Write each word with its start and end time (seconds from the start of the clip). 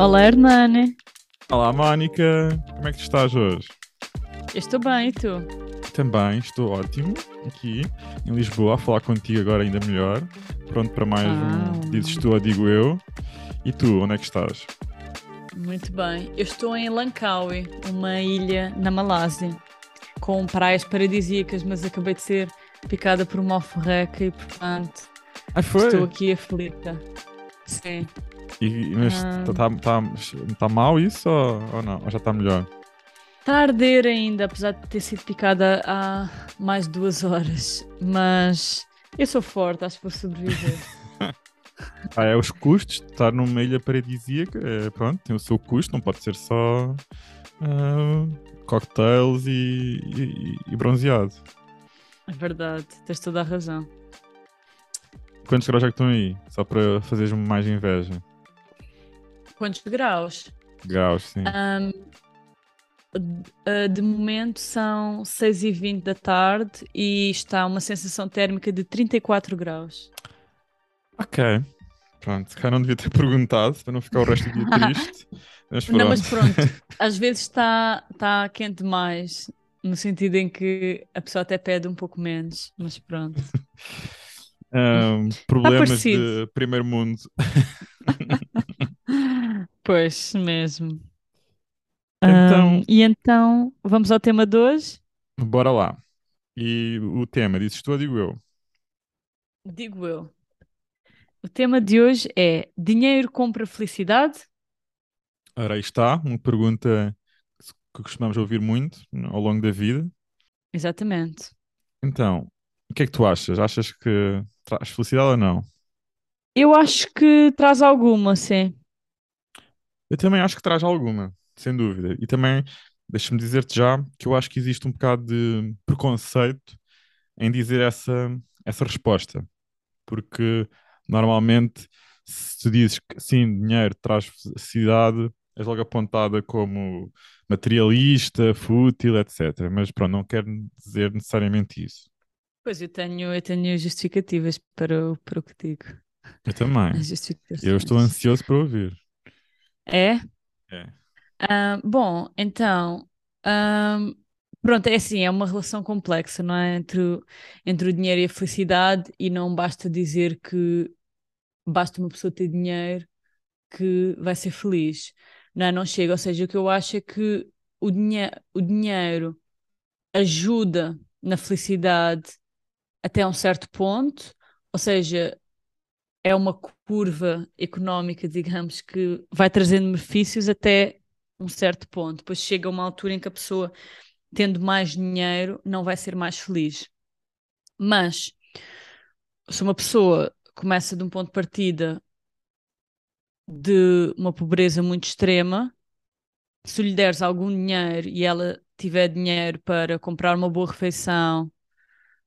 Olá, 0.00 0.24
Hernani. 0.24 0.96
Olá, 1.52 1.72
Mónica. 1.74 2.48
Como 2.74 2.88
é 2.88 2.92
que 2.92 2.96
tu 2.98 3.02
estás 3.02 3.34
hoje? 3.34 3.68
Eu 4.54 4.58
estou 4.58 4.80
bem, 4.80 5.08
e 5.08 5.12
tu? 5.12 5.42
Também 5.92 6.38
estou 6.38 6.70
ótimo 6.70 7.12
aqui 7.46 7.82
em 8.26 8.32
Lisboa 8.32 8.76
a 8.76 8.78
falar 8.78 9.02
contigo 9.02 9.40
agora 9.40 9.62
ainda 9.62 9.78
melhor. 9.86 10.22
Pronto 10.68 10.90
para 10.94 11.04
mais 11.04 11.26
Ah. 11.28 11.72
um 11.84 11.90
Dizes 11.90 12.16
tu 12.16 12.30
ou 12.30 12.40
digo 12.40 12.66
eu. 12.66 12.98
E 13.62 13.72
tu, 13.72 14.00
onde 14.00 14.14
é 14.14 14.16
que 14.16 14.24
estás? 14.24 14.66
Muito 15.54 15.92
bem. 15.92 16.32
Eu 16.34 16.44
estou 16.44 16.74
em 16.74 16.88
Langkawi, 16.88 17.68
uma 17.90 18.22
ilha 18.22 18.72
na 18.78 18.90
Malásia, 18.90 19.54
com 20.18 20.46
praias 20.46 20.82
paradisíacas, 20.82 21.62
mas 21.62 21.84
acabei 21.84 22.14
de 22.14 22.22
ser 22.22 22.48
picada 22.88 23.26
por 23.26 23.38
uma 23.38 23.56
alforreca 23.56 24.24
e, 24.24 24.30
portanto, 24.30 25.10
Ah, 25.54 25.60
estou 25.60 26.04
aqui 26.04 26.32
aflita. 26.32 26.98
Sim. 27.66 28.06
E, 28.60 28.94
mas 28.94 29.24
Ah. 29.24 29.40
está 29.48 29.70
tá, 29.70 30.02
tá 30.58 30.68
mal 30.68 30.98
isso 31.00 31.28
ou, 31.30 31.62
ou 31.74 31.82
não? 31.82 32.02
Ou 32.04 32.10
já 32.10 32.18
está 32.18 32.32
melhor? 32.32 32.66
Está 33.40 33.54
a 33.54 33.60
arder 33.62 34.06
ainda, 34.06 34.44
apesar 34.44 34.72
de 34.72 34.86
ter 34.86 35.00
sido 35.00 35.22
picada 35.24 35.80
há 35.86 36.28
mais 36.58 36.86
de 36.86 36.92
duas 36.92 37.24
horas. 37.24 37.86
Mas 38.00 38.86
eu 39.18 39.26
sou 39.26 39.40
forte, 39.40 39.84
acho 39.84 39.96
que 39.96 40.02
vou 40.04 40.10
sobreviver. 40.10 40.76
Ah, 42.16 42.24
é 42.24 42.36
os 42.36 42.50
custos 42.50 42.96
de 43.00 43.06
estar 43.06 43.32
numa 43.32 43.62
ilha 43.62 43.80
paradisíaca. 43.80 44.58
É, 44.62 44.90
pronto, 44.90 45.18
tem 45.24 45.34
o 45.34 45.38
seu 45.38 45.58
custo, 45.58 45.92
não 45.92 46.00
pode 46.00 46.22
ser 46.22 46.34
só 46.34 46.94
ah, 47.62 48.26
cocktails 48.66 49.46
e, 49.46 49.98
e- 50.04 50.56
e 50.72 50.76
bronzeado. 50.76 51.32
É 52.28 52.32
verdade, 52.32 52.86
tens 53.06 53.18
toda 53.20 53.40
a 53.40 53.44
razão. 53.44 53.88
Quantos 55.48 55.66
graus 55.66 55.82
é 55.82 55.86
que 55.86 55.92
estão 55.92 56.08
aí? 56.08 56.36
Só 56.50 56.62
para 56.64 57.00
fazeres-me 57.00 57.46
mais 57.48 57.66
inveja. 57.66 58.12
Quantos 59.60 59.82
graus? 59.82 60.50
Graus, 60.86 61.22
sim. 61.24 61.44
Ahm, 61.44 61.92
de- 63.92 64.00
momento 64.00 64.58
são 64.58 65.22
6h20 65.22 66.02
da 66.02 66.14
tarde 66.14 66.86
e 66.94 67.28
está 67.28 67.66
uma 67.66 67.78
sensação 67.78 68.26
térmica 68.26 68.72
de 68.72 68.82
34 68.84 69.54
graus. 69.54 70.10
Ok. 71.18 71.62
Pronto, 72.22 72.48
se 72.48 72.56
calhar 72.56 72.72
não 72.72 72.80
devia 72.80 72.96
ter 72.96 73.10
perguntado 73.12 73.76
para 73.84 73.92
não 73.92 74.00
ficar 74.00 74.20
o 74.20 74.24
resto 74.24 74.48
do 74.48 74.64
dia 74.64 74.70
triste. 74.70 75.26
Mas. 75.70 75.88
Não, 75.88 76.08
mas 76.08 76.26
pronto, 76.26 76.54
às 76.98 77.18
vezes 77.18 77.42
está 77.42 78.02
está 78.10 78.48
quente 78.48 78.82
demais, 78.82 79.50
no 79.84 79.94
sentido 79.94 80.36
em 80.36 80.48
que 80.48 81.06
a 81.14 81.20
pessoa 81.20 81.42
até 81.42 81.58
pede 81.58 81.86
um 81.86 81.94
pouco 81.94 82.18
menos, 82.18 82.72
mas 82.78 82.98
pronto. 82.98 83.40
Ahm, 84.72 85.28
problemas 85.46 85.90
parecido. 85.90 86.46
de 86.46 86.52
primeiro 86.54 86.84
mundo. 86.84 87.18
Pois 89.84 90.32
mesmo. 90.34 90.98
Então- 92.26 92.70
Ahm, 92.70 92.82
e 92.88 93.02
então, 93.02 93.72
vamos 93.82 94.10
ao 94.10 94.20
tema 94.20 94.46
de 94.46 94.56
hoje? 94.56 95.00
Bora 95.38 95.70
lá. 95.72 96.02
E 96.56 96.98
o 97.02 97.26
tema, 97.26 97.58
dizes 97.60 97.82
tu 97.82 97.92
ou 97.92 97.98
digo 97.98 98.18
eu? 98.18 98.38
Digo 99.64 100.06
eu. 100.06 100.34
O 101.42 101.48
tema 101.48 101.80
de 101.80 102.00
hoje 102.00 102.28
é 102.36 102.68
Dinheiro 102.76 103.30
compra 103.30 103.66
felicidade? 103.66 104.40
Ora, 105.56 105.74
aí 105.74 105.80
está, 105.80 106.16
uma 106.24 106.38
pergunta 106.38 107.16
que 107.94 108.02
costumamos 108.02 108.36
ouvir 108.36 108.60
muito 108.60 109.00
ao 109.32 109.40
longo 109.40 109.60
da 109.62 109.70
vida. 109.70 110.10
Exatamente. 110.72 111.50
Então, 112.02 112.50
o 112.90 112.94
que 112.94 113.02
é 113.02 113.06
que 113.06 113.12
tu 113.12 113.26
achas? 113.26 113.58
Achas 113.58 113.92
que 113.92 114.42
traz 114.64 114.88
felicidade 114.90 115.30
ou 115.30 115.36
não? 115.36 115.64
Eu 116.54 116.74
acho 116.74 117.12
que 117.12 117.50
traz 117.56 117.82
alguma, 117.82 118.36
sim. 118.36 118.74
Eu 120.10 120.16
também 120.16 120.40
acho 120.40 120.56
que 120.56 120.62
traz 120.62 120.82
alguma, 120.82 121.32
sem 121.56 121.76
dúvida. 121.76 122.16
E 122.20 122.26
também, 122.26 122.64
deixa-me 123.08 123.40
dizer-te 123.40 123.76
já 123.76 124.02
que 124.18 124.26
eu 124.26 124.34
acho 124.34 124.50
que 124.50 124.58
existe 124.58 124.86
um 124.88 124.92
bocado 124.92 125.24
de 125.26 125.74
preconceito 125.86 126.76
em 127.38 127.50
dizer 127.50 127.80
essa, 127.80 128.30
essa 128.64 128.84
resposta. 128.84 129.46
Porque 130.06 130.68
normalmente, 131.08 131.88
se 132.26 132.58
tu 132.60 132.70
dizes 132.70 132.98
que 133.00 133.20
sim, 133.20 133.60
dinheiro 133.60 133.94
traz 134.02 134.26
felicidade, 134.26 135.30
és 135.56 135.66
logo 135.66 135.82
apontada 135.82 136.42
como 136.42 137.12
materialista, 137.48 138.54
fútil, 138.54 139.18
etc. 139.18 139.70
Mas 139.70 139.90
pronto, 139.90 140.12
não 140.12 140.24
quero 140.24 140.46
dizer 140.78 141.12
necessariamente 141.12 141.84
isso. 141.84 142.10
Pois 142.62 142.80
eu 142.82 142.88
tenho, 142.88 143.34
eu 143.34 143.42
tenho 143.42 143.76
justificativas 143.78 144.58
para 144.74 145.10
o, 145.12 145.16
para 145.18 145.40
o 145.40 145.42
que 145.42 145.54
digo. 145.58 145.84
Eu 146.44 146.52
também. 146.54 146.92
Eu 147.62 147.76
estou 147.76 147.98
ansioso 147.98 148.44
para 148.44 148.56
ouvir. 148.56 148.99
É? 149.92 150.20
É. 150.70 150.92
Ah, 151.38 151.80
bom, 151.84 152.28
então, 152.36 153.08
ahm, 153.44 154.12
pronto, 154.62 154.86
é 154.88 154.94
assim, 154.96 155.20
é 155.24 155.30
uma 155.30 155.46
relação 155.46 155.82
complexa, 155.82 156.42
não 156.42 156.54
é? 156.54 156.76
Entre, 156.76 157.00
o- 157.00 157.24
entre 157.64 157.88
o 157.88 157.92
dinheiro 157.92 158.20
e 158.20 158.24
a 158.26 158.28
felicidade, 158.28 159.10
e 159.18 159.30
não 159.30 159.54
basta 159.54 159.88
dizer 159.88 160.38
que 160.40 160.90
basta 161.66 162.00
uma 162.00 162.08
pessoa 162.10 162.32
ter 162.32 162.48
dinheiro 162.48 163.06
que 163.70 164.16
vai 164.20 164.34
ser 164.36 164.50
feliz, 164.52 165.14
não 165.54 165.66
é? 165.66 165.72
Não 165.72 165.86
chega, 165.86 166.12
ou 166.14 166.18
seja, 166.18 166.44
o 166.44 166.48
que 166.48 166.56
eu 166.56 166.68
acho 166.68 166.96
é 166.98 167.00
que 167.02 167.48
o, 167.80 167.90
dinhe 167.90 168.30
o 168.54 168.60
dinheiro 168.62 169.40
ajuda 170.14 170.98
na 171.22 171.36
felicidade 171.36 172.32
até 173.02 173.26
um 173.26 173.32
certo 173.34 173.68
ponto, 173.70 174.34
ou 174.72 174.78
seja, 174.80 175.39
é 176.24 176.34
uma 176.34 176.54
curva 176.86 177.48
económica, 177.58 178.28
digamos, 178.28 178.80
que 178.80 179.24
vai 179.32 179.50
trazendo 179.50 179.86
benefícios 179.92 180.48
até 180.48 181.00
um 181.38 181.48
certo 181.48 181.88
ponto. 181.88 182.18
Depois 182.18 182.38
chega 182.40 182.68
uma 182.68 182.84
altura 182.84 183.14
em 183.14 183.20
que 183.20 183.28
a 183.28 183.30
pessoa, 183.30 183.72
tendo 184.34 184.60
mais 184.60 184.90
dinheiro, 184.92 185.60
não 185.64 185.84
vai 185.84 185.96
ser 185.96 186.16
mais 186.16 186.38
feliz. 186.38 186.88
Mas 187.78 188.32
se 189.50 189.62
uma 189.62 189.74
pessoa 189.74 190.34
começa 190.54 190.96
de 190.96 191.02
um 191.04 191.10
ponto 191.10 191.26
de 191.26 191.32
partida 191.32 192.02
de 193.46 194.14
uma 194.16 194.32
pobreza 194.32 194.82
muito 194.82 195.04
extrema, 195.04 195.74
se 196.64 196.82
lhe 196.82 196.94
deres 196.94 197.22
algum 197.22 197.48
dinheiro 197.50 198.08
e 198.08 198.24
ela 198.24 198.60
tiver 198.76 199.08
dinheiro 199.08 199.60
para 199.60 199.98
comprar 199.98 200.36
uma 200.36 200.48
boa 200.50 200.68
refeição, 200.68 201.50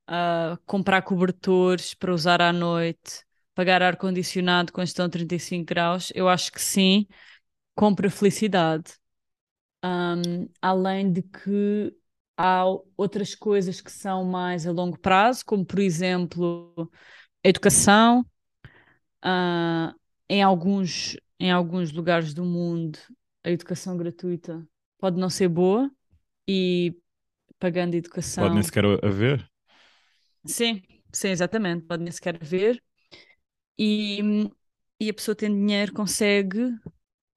ah, 0.06 0.58
comprar 0.66 1.02
cobertores 1.02 1.94
para 1.94 2.12
usar 2.14 2.42
à 2.42 2.52
noite, 2.52 3.24
pagar 3.54 3.82
ar-condicionado 3.82 4.72
quando 4.72 4.88
estão 4.88 5.08
35 5.08 5.66
graus, 5.66 6.12
eu 6.14 6.28
acho 6.28 6.52
que 6.52 6.60
sim, 6.60 7.06
compra 7.74 8.10
felicidade. 8.10 8.94
Ahm, 9.82 10.48
além 10.62 11.12
de 11.12 11.22
que 11.22 11.94
há 12.36 12.64
outras 12.96 13.34
coisas 13.34 13.80
que 13.80 13.92
são 13.92 14.24
mais 14.24 14.66
a 14.66 14.72
longo 14.72 14.98
prazo, 14.98 15.44
como 15.44 15.64
por 15.64 15.78
exemplo 15.80 16.90
educação. 17.44 18.24
Ah, 19.22 19.94
em 20.28 20.42
alguns, 20.42 21.16
em 21.40 21.50
alguns 21.50 21.92
lugares 21.92 22.34
do 22.34 22.44
mundo, 22.44 22.98
a 23.42 23.50
educação 23.50 23.96
gratuita 23.96 24.66
pode 24.98 25.18
não 25.18 25.30
ser 25.30 25.48
boa 25.48 25.90
e 26.48 26.96
pagando 27.58 27.94
educação. 27.94 28.44
Pode 28.44 28.54
nem 28.54 28.62
sequer 28.62 28.84
haver. 29.04 29.50
Sim, 30.46 30.82
sim, 31.12 31.28
exatamente. 31.28 31.86
Pode 31.86 32.02
nem 32.02 32.12
sequer 32.12 32.38
ver. 32.42 32.82
E, 33.78 34.20
e 35.00 35.10
a 35.10 35.14
pessoa 35.14 35.34
tendo 35.34 35.56
dinheiro 35.56 35.92
consegue, 35.92 36.58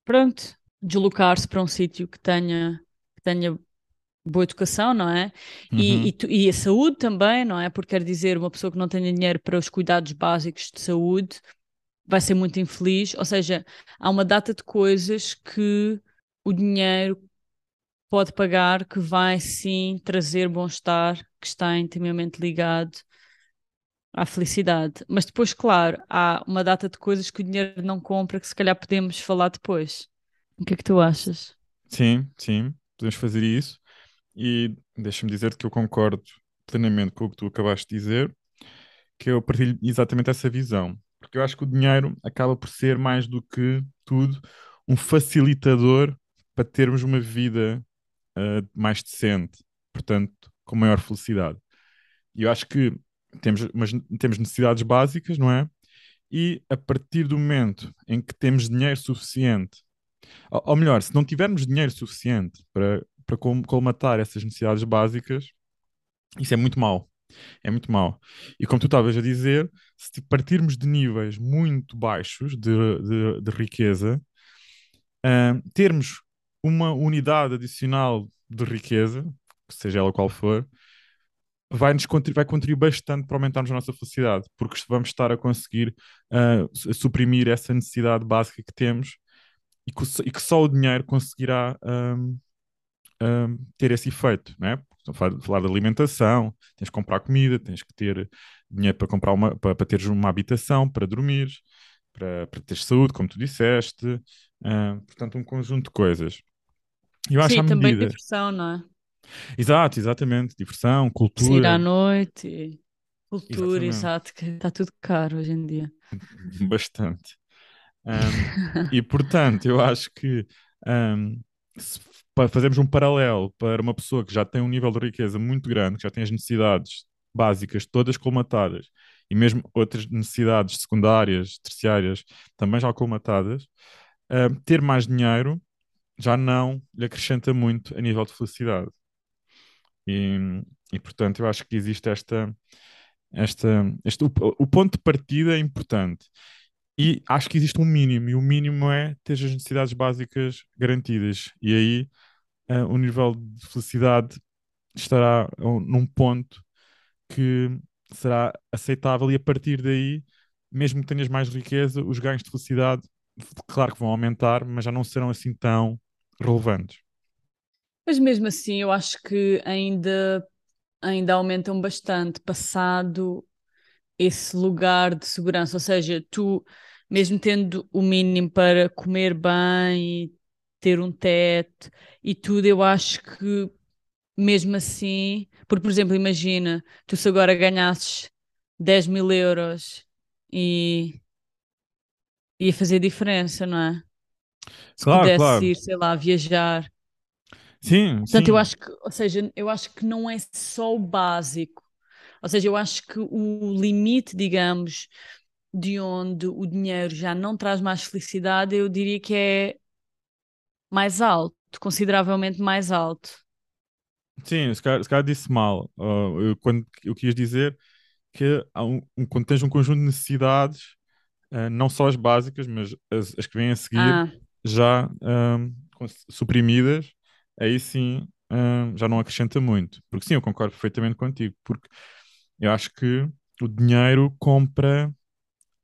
pronto, 0.06 0.56
deslocar-se 0.82 1.48
para 1.48 1.62
um 1.64 1.68
sítio 1.68 2.08
que 2.08 2.20
tenha, 2.20 2.80
que 3.18 3.24
tenha 3.24 3.60
boa 4.26 4.44
educação, 4.44 4.94
não 4.94 5.10
é? 5.10 5.32
E, 5.78 6.08
Uhum. 6.08 6.10
e, 6.10 6.14
tu- 6.14 6.28
e 6.32 6.50
a 6.50 6.54
saúde 6.54 6.98
também, 6.98 7.46
não 7.46 7.60
é? 7.60 7.70
Porque 7.70 7.92
quer 7.92 8.04
dizer, 8.04 8.38
uma 8.38 8.52
pessoa 8.52 8.72
que 8.72 8.78
não 8.78 8.88
tenha 8.90 9.14
dinheiro 9.14 9.40
para 9.42 9.58
os 9.58 9.70
cuidados 9.70 10.14
básicos 10.14 10.72
de 10.74 10.82
saúde 10.82 11.42
vai 12.06 12.22
ser 12.22 12.34
muito 12.36 12.60
infeliz. 12.60 13.16
Ou 13.16 13.26
seja, 13.26 13.66
há 14.00 14.10
uma 14.10 14.26
data 14.26 14.54
de 14.54 14.64
coisas 14.64 15.34
que 15.36 16.02
o 16.46 16.54
dinheiro 16.54 17.22
pode 18.10 18.34
pagar 18.34 18.86
que 18.86 19.00
vai 19.00 19.40
sim 19.40 20.00
trazer 20.04 20.48
bom-estar, 20.50 21.18
que 21.42 21.48
está 21.48 21.78
intimamente 21.78 22.40
ligado 22.40 22.98
à 24.18 24.26
felicidade. 24.26 25.06
Mas 25.08 25.26
depois, 25.26 25.54
claro, 25.54 26.02
há 26.10 26.44
uma 26.48 26.64
data 26.64 26.90
de 26.90 26.98
coisas 26.98 27.30
que 27.30 27.42
o 27.42 27.44
dinheiro 27.44 27.84
não 27.84 28.00
compra 28.00 28.40
que 28.40 28.48
se 28.48 28.56
calhar 28.56 28.76
podemos 28.76 29.20
falar 29.20 29.50
depois. 29.50 30.10
O 30.58 30.66
que 30.66 30.74
é 30.74 30.78
que 30.78 30.84
tu 30.84 31.00
achas? 31.00 31.56
Sim, 31.88 32.28
sim, 32.36 32.74
podemos 32.98 33.16
fazer 33.16 33.44
isso. 33.44 33.80
E 34.36 34.76
deixa-me 34.98 35.32
dizer-te 35.32 35.58
que 35.58 35.66
eu 35.68 35.70
concordo 35.70 36.22
plenamente 36.66 37.12
com 37.12 37.26
o 37.26 37.30
que 37.30 37.38
tu 37.38 37.46
acabaste 37.46 37.88
de 37.88 37.96
dizer, 37.96 38.36
que 39.20 39.30
eu 39.30 39.42
partilho 39.42 39.78
exatamente 39.82 40.32
essa 40.32 40.50
visão. 40.50 40.98
Porque 41.20 41.38
eu 41.38 41.44
acho 41.44 41.56
que 41.56 41.64
o 41.64 41.68
dinheiro 41.68 42.18
acaba 42.24 42.56
por 42.56 42.70
ser 42.70 42.98
mais 42.98 43.28
do 43.28 43.42
que 43.42 43.84
tudo 44.04 44.42
um 44.88 44.98
facilitador 44.98 46.16
para 46.56 46.66
termos 46.66 47.04
uma 47.04 47.20
vida 47.20 47.86
ah, 48.36 48.64
mais 48.74 49.04
decente, 49.04 49.64
portanto, 49.94 50.34
com 50.66 50.76
maior 50.76 51.00
felicidade. 51.00 51.60
E 52.36 52.44
eu 52.44 52.52
acho 52.52 52.68
que 52.68 52.94
temos, 53.42 53.62
umas- 53.74 53.92
temos 54.20 54.38
necessidades 54.38 54.84
básicas, 54.84 55.38
não 55.38 55.52
é? 55.52 55.70
E 56.32 56.62
a 56.70 56.78
partir 56.78 57.28
do 57.28 57.38
momento 57.38 57.94
em 58.08 58.22
que 58.22 58.34
temos 58.36 58.70
dinheiro 58.70 58.98
suficiente 58.98 59.80
Ou, 60.52 60.64
ou 60.68 60.76
melhor, 60.76 61.02
se 61.02 61.14
não 61.16 61.26
tivermos 61.26 61.66
dinheiro 61.68 61.92
suficiente 61.92 62.64
para, 62.74 63.06
para 63.26 63.38
col- 63.38 63.64
colmatar 63.66 64.20
essas 64.20 64.44
necessidades 64.44 64.84
básicas, 64.84 65.48
isso 66.40 66.54
é 66.54 66.58
muito 66.58 66.80
mau. 66.80 67.10
É 67.64 67.72
muito 67.72 67.92
mau. 67.92 68.20
E 68.60 68.66
como 68.68 68.80
tu 68.80 68.88
estavas 68.88 69.18
a 69.18 69.22
dizer, 69.22 69.72
se 69.98 70.22
partirmos 70.24 70.78
de 70.78 70.88
níveis 70.88 71.38
muito 71.38 71.98
baixos 71.98 72.54
de, 72.58 72.72
de, 73.02 73.42
de 73.42 73.52
riqueza, 73.52 74.22
ah, 75.24 75.54
termos 75.74 76.22
uma 76.64 76.94
unidade 76.94 77.56
adicional 77.56 78.30
de 78.50 78.64
riqueza, 78.64 79.26
seja 79.70 80.00
ela 80.00 80.14
qual 80.14 80.30
for, 80.30 80.68
vai, 81.72 81.94
-nos 81.94 82.06
contribuir, 82.06 82.36
vai 82.36 82.46
contribuir 82.46 82.90
bastante 82.92 83.28
para 83.28 83.38
aumentarmos 83.38 83.72
a 83.72 83.74
nossa 83.76 83.94
felicidade, 83.94 84.46
porque 84.58 84.80
vamos 84.90 85.10
estar 85.10 85.32
a 85.32 85.38
conseguir 85.38 85.94
su- 86.74 86.94
suprimir 86.94 87.48
essa 87.48 87.74
necessidade 87.74 88.26
básica 88.26 88.64
que 88.64 88.74
temos 88.74 89.18
e 89.88 89.92
que, 89.94 90.06
só- 90.06 90.24
e 90.26 90.32
que 90.32 90.42
só 90.42 90.62
o 90.64 90.68
dinheiro 90.70 91.04
conseguirá 91.06 91.78
ahm, 91.84 92.36
ahm, 93.22 93.58
ter 93.78 93.92
esse 93.92 94.10
efeito? 94.10 94.56
Estou 95.00 95.12
a 95.14 95.42
falar, 95.42 95.62
de 95.62 95.68
alimentação, 95.68 96.54
tens 96.76 96.90
que 96.90 96.94
comprar 96.94 97.20
comida, 97.22 97.58
tens 97.60 97.82
que 97.84 97.94
ter 97.94 98.30
dinheiro 98.70 98.98
para 98.98 99.08
comprar 99.08 99.34
uma, 99.34 99.56
para, 99.58 99.76
para 99.76 99.86
teres 99.88 100.06
uma 100.08 100.30
habitação, 100.30 100.90
para 100.90 101.08
dormir, 101.08 101.50
para, 102.14 102.48
para 102.48 102.62
teres 102.62 102.84
saúde, 102.86 103.14
como 103.14 103.30
tu 103.30 103.40
disseste, 103.40 104.22
ah, 104.66 104.98
portanto, 105.08 105.38
um 105.38 105.44
conjunto 105.44 105.86
de 105.86 105.92
coisas. 105.92 106.42
E 107.30 107.36
eu 107.36 107.42
acho 107.44 107.56
Sim, 107.56 107.64
também 107.66 107.96
medida. 107.96 107.98
diversão, 107.98 108.52
não 108.52 108.76
é? 108.76 108.84
Exato, 109.58 110.00
exatamente. 110.00 110.56
Diversão, 110.58 111.10
Sair 111.38 111.66
à 111.66 111.78
cultura. 111.78 111.78
noite, 111.78 112.80
cultura, 113.30 113.86
Exatamente. 113.86 113.86
exato, 113.86 114.34
que 114.34 114.46
está 114.46 114.70
tudo 114.72 114.92
caro 115.02 115.38
hoje 115.38 115.52
em 115.52 115.66
dia. 115.66 115.92
Bastante. 116.70 117.38
Um, 118.06 118.52
e 118.92 119.02
portanto, 119.02 119.68
eu 119.68 119.82
acho 119.82 120.10
que 120.16 120.46
um, 120.88 121.42
se 121.78 122.00
fazermos 122.52 122.78
um 122.78 122.88
paralelo 122.88 123.52
para 123.58 123.82
uma 123.82 123.94
pessoa 123.94 124.26
que 124.26 124.34
já 124.34 124.46
tem 124.46 124.62
um 124.62 124.70
nível 124.70 124.92
de 124.92 125.00
riqueza 125.00 125.40
muito 125.40 125.70
grande, 125.70 125.98
que 125.98 126.04
já 126.04 126.12
tem 126.12 126.24
as 126.24 126.32
necessidades 126.32 127.06
básicas 127.36 127.86
todas 127.86 128.18
colmatadas, 128.18 128.88
e 129.30 129.36
mesmo 129.36 129.64
outras 129.74 130.08
necessidades 130.08 130.78
secundárias, 130.82 131.60
terciárias, 131.60 132.24
também 132.58 132.80
já 132.80 132.94
colmatadas, 132.94 133.68
um, 134.32 134.56
ter 134.66 134.82
mais 134.82 135.08
dinheiro 135.08 135.62
já 136.20 136.38
não 136.38 136.82
lhe 136.96 137.06
acrescenta 137.06 137.54
muito 137.54 137.98
a 137.98 138.02
nível 138.02 138.26
de 138.26 138.34
felicidade. 138.34 138.90
E, 140.08 140.38
e 140.94 141.00
portanto, 141.00 141.42
eu 141.42 141.48
acho 141.48 141.66
que 141.68 141.76
existe 141.76 142.10
esta, 142.10 142.56
esta, 143.34 143.68
este, 144.06 144.24
o, 144.26 144.32
o 144.60 144.68
ponto 144.68 144.94
de 144.94 145.00
partida 145.04 145.56
é 145.56 145.60
importante. 145.60 146.28
E 147.00 147.22
acho 147.30 147.50
que 147.50 147.58
existe 147.58 147.80
um 147.82 147.86
mínimo, 147.86 148.30
e 148.30 148.36
o 148.36 148.42
mínimo 148.42 148.92
é 148.92 149.16
ter 149.24 149.34
as 149.34 149.42
necessidades 149.42 149.94
básicas 149.94 150.64
garantidas. 150.78 151.52
E 151.62 151.74
aí 151.76 152.10
eh, 152.70 152.84
o 152.84 152.98
nível 152.98 153.36
de 153.36 153.68
felicidade 153.68 154.40
estará 154.96 155.50
um- 155.60 155.80
num 155.82 156.06
ponto 156.08 156.62
que 157.30 157.70
será 158.14 158.54
aceitável, 158.72 159.32
e 159.32 159.36
a 159.36 159.40
partir 159.40 159.82
daí, 159.82 160.24
mesmo 160.72 161.02
que 161.02 161.08
tenhas 161.08 161.28
mais 161.30 161.50
riqueza, 161.50 162.04
os 162.04 162.20
ganhos 162.20 162.44
de 162.44 162.50
felicidade, 162.52 163.04
claro 163.68 163.94
que 163.94 164.00
vão 164.00 164.10
aumentar, 164.10 164.66
mas 164.66 164.86
já 164.86 164.92
não 164.92 165.04
serão 165.04 165.30
assim 165.30 165.54
tão 165.54 166.00
relevantes. 166.42 167.00
Mas 168.08 168.20
mesmo 168.20 168.48
assim, 168.48 168.78
eu 168.82 168.92
acho 168.92 169.22
que 169.24 169.62
ainda, 169.66 170.48
ainda 171.02 171.34
aumentam 171.36 171.80
bastante, 171.82 172.40
passado 172.42 173.46
esse 174.20 174.56
lugar 174.58 175.16
de 175.16 175.26
segurança. 175.28 175.78
Ou 175.78 175.80
seja, 175.82 176.26
tu, 176.32 176.66
mesmo 177.10 177.40
tendo 177.40 177.88
o 177.92 178.02
mínimo 178.02 178.50
para 178.52 178.90
comer 178.90 179.34
bem 179.34 180.26
e 180.26 180.36
ter 180.80 181.00
um 181.02 181.12
teto 181.12 181.90
e 182.24 182.36
tudo, 182.36 182.66
eu 182.68 182.84
acho 182.84 183.22
que 183.24 183.72
mesmo 184.38 184.76
assim, 184.78 185.48
porque, 185.68 185.84
por 185.84 185.92
exemplo, 185.92 186.16
imagina, 186.16 186.84
tu 187.08 187.18
se 187.18 187.30
agora 187.30 187.56
ganhasses 187.56 188.30
10 188.80 189.08
mil 189.08 189.32
euros 189.32 190.06
e 190.52 191.22
ia 192.60 192.74
fazer 192.74 193.00
diferença, 193.00 193.66
não 193.66 193.78
é? 193.78 194.04
Se 194.96 195.06
Claro, 195.06 195.32
pudesses 195.32 195.32
claro. 195.32 195.62
ir, 195.62 195.76
sei 195.78 195.96
lá, 195.98 196.16
viajar. 196.16 196.92
Sim, 197.82 198.26
Portanto, 198.26 198.50
eu 198.50 198.58
sim. 198.58 198.58
acho 198.58 198.78
que, 198.78 198.92
ou 199.04 199.12
seja, 199.12 199.52
eu 199.56 199.70
acho 199.70 199.94
que 199.94 200.06
não 200.06 200.30
é 200.30 200.38
só 200.54 200.94
o 200.96 201.00
básico. 201.00 201.84
Ou 202.44 202.50
seja, 202.50 202.68
eu 202.70 202.76
acho 202.78 203.04
que 203.08 203.20
o 203.20 203.74
limite, 203.82 204.36
digamos, 204.38 205.08
de 205.74 206.00
onde 206.00 206.48
o 206.48 206.66
dinheiro 206.68 207.14
já 207.16 207.36
não 207.36 207.58
traz 207.58 207.82
mais 207.82 208.04
felicidade, 208.04 208.76
eu 208.76 208.90
diria 208.90 209.20
que 209.20 209.36
é 209.36 209.76
mais 210.90 211.22
alto, 211.22 211.56
consideravelmente 211.80 212.60
mais 212.62 212.92
alto. 212.92 213.30
Sim, 214.44 214.74
se 214.74 214.82
calhar, 214.82 215.04
se 215.04 215.10
calhar 215.10 215.24
disse 215.24 215.52
mal. 215.52 215.92
Uh, 215.98 216.42
eu, 216.42 216.58
quando, 216.58 216.86
eu 217.04 217.16
quis 217.16 217.34
dizer 217.36 217.78
que 218.34 218.66
há 218.74 218.84
um, 218.86 219.02
quando 219.30 219.46
tens 219.46 219.64
um 219.64 219.70
conjunto 219.70 220.00
de 220.00 220.06
necessidades, 220.06 220.96
uh, 221.54 221.70
não 221.72 221.90
só 221.90 222.08
as 222.08 222.16
básicas, 222.18 222.68
mas 222.68 222.96
as, 223.12 223.36
as 223.40 223.48
que 223.48 223.58
vêm 223.58 223.72
a 223.72 223.76
seguir, 223.78 224.22
Ah, 224.22 224.32
já 224.66 225.10
um, 225.22 225.76
cons- 225.96 226.26
suprimidas, 226.32 227.14
aí 227.60 227.80
sim 227.80 228.28
um, 228.52 228.98
já 228.98 229.08
não 229.08 229.20
acrescenta 229.20 229.60
muito. 229.62 230.02
Porque 230.10 230.26
sim, 230.28 230.36
eu 230.36 230.42
concordo 230.42 230.72
perfeitamente 230.74 231.16
contigo, 231.16 231.56
porque 231.64 231.88
eu 232.60 232.72
acho 232.72 232.92
que 232.94 233.28
o 233.62 233.68
dinheiro 233.68 234.36
compra, 234.40 235.14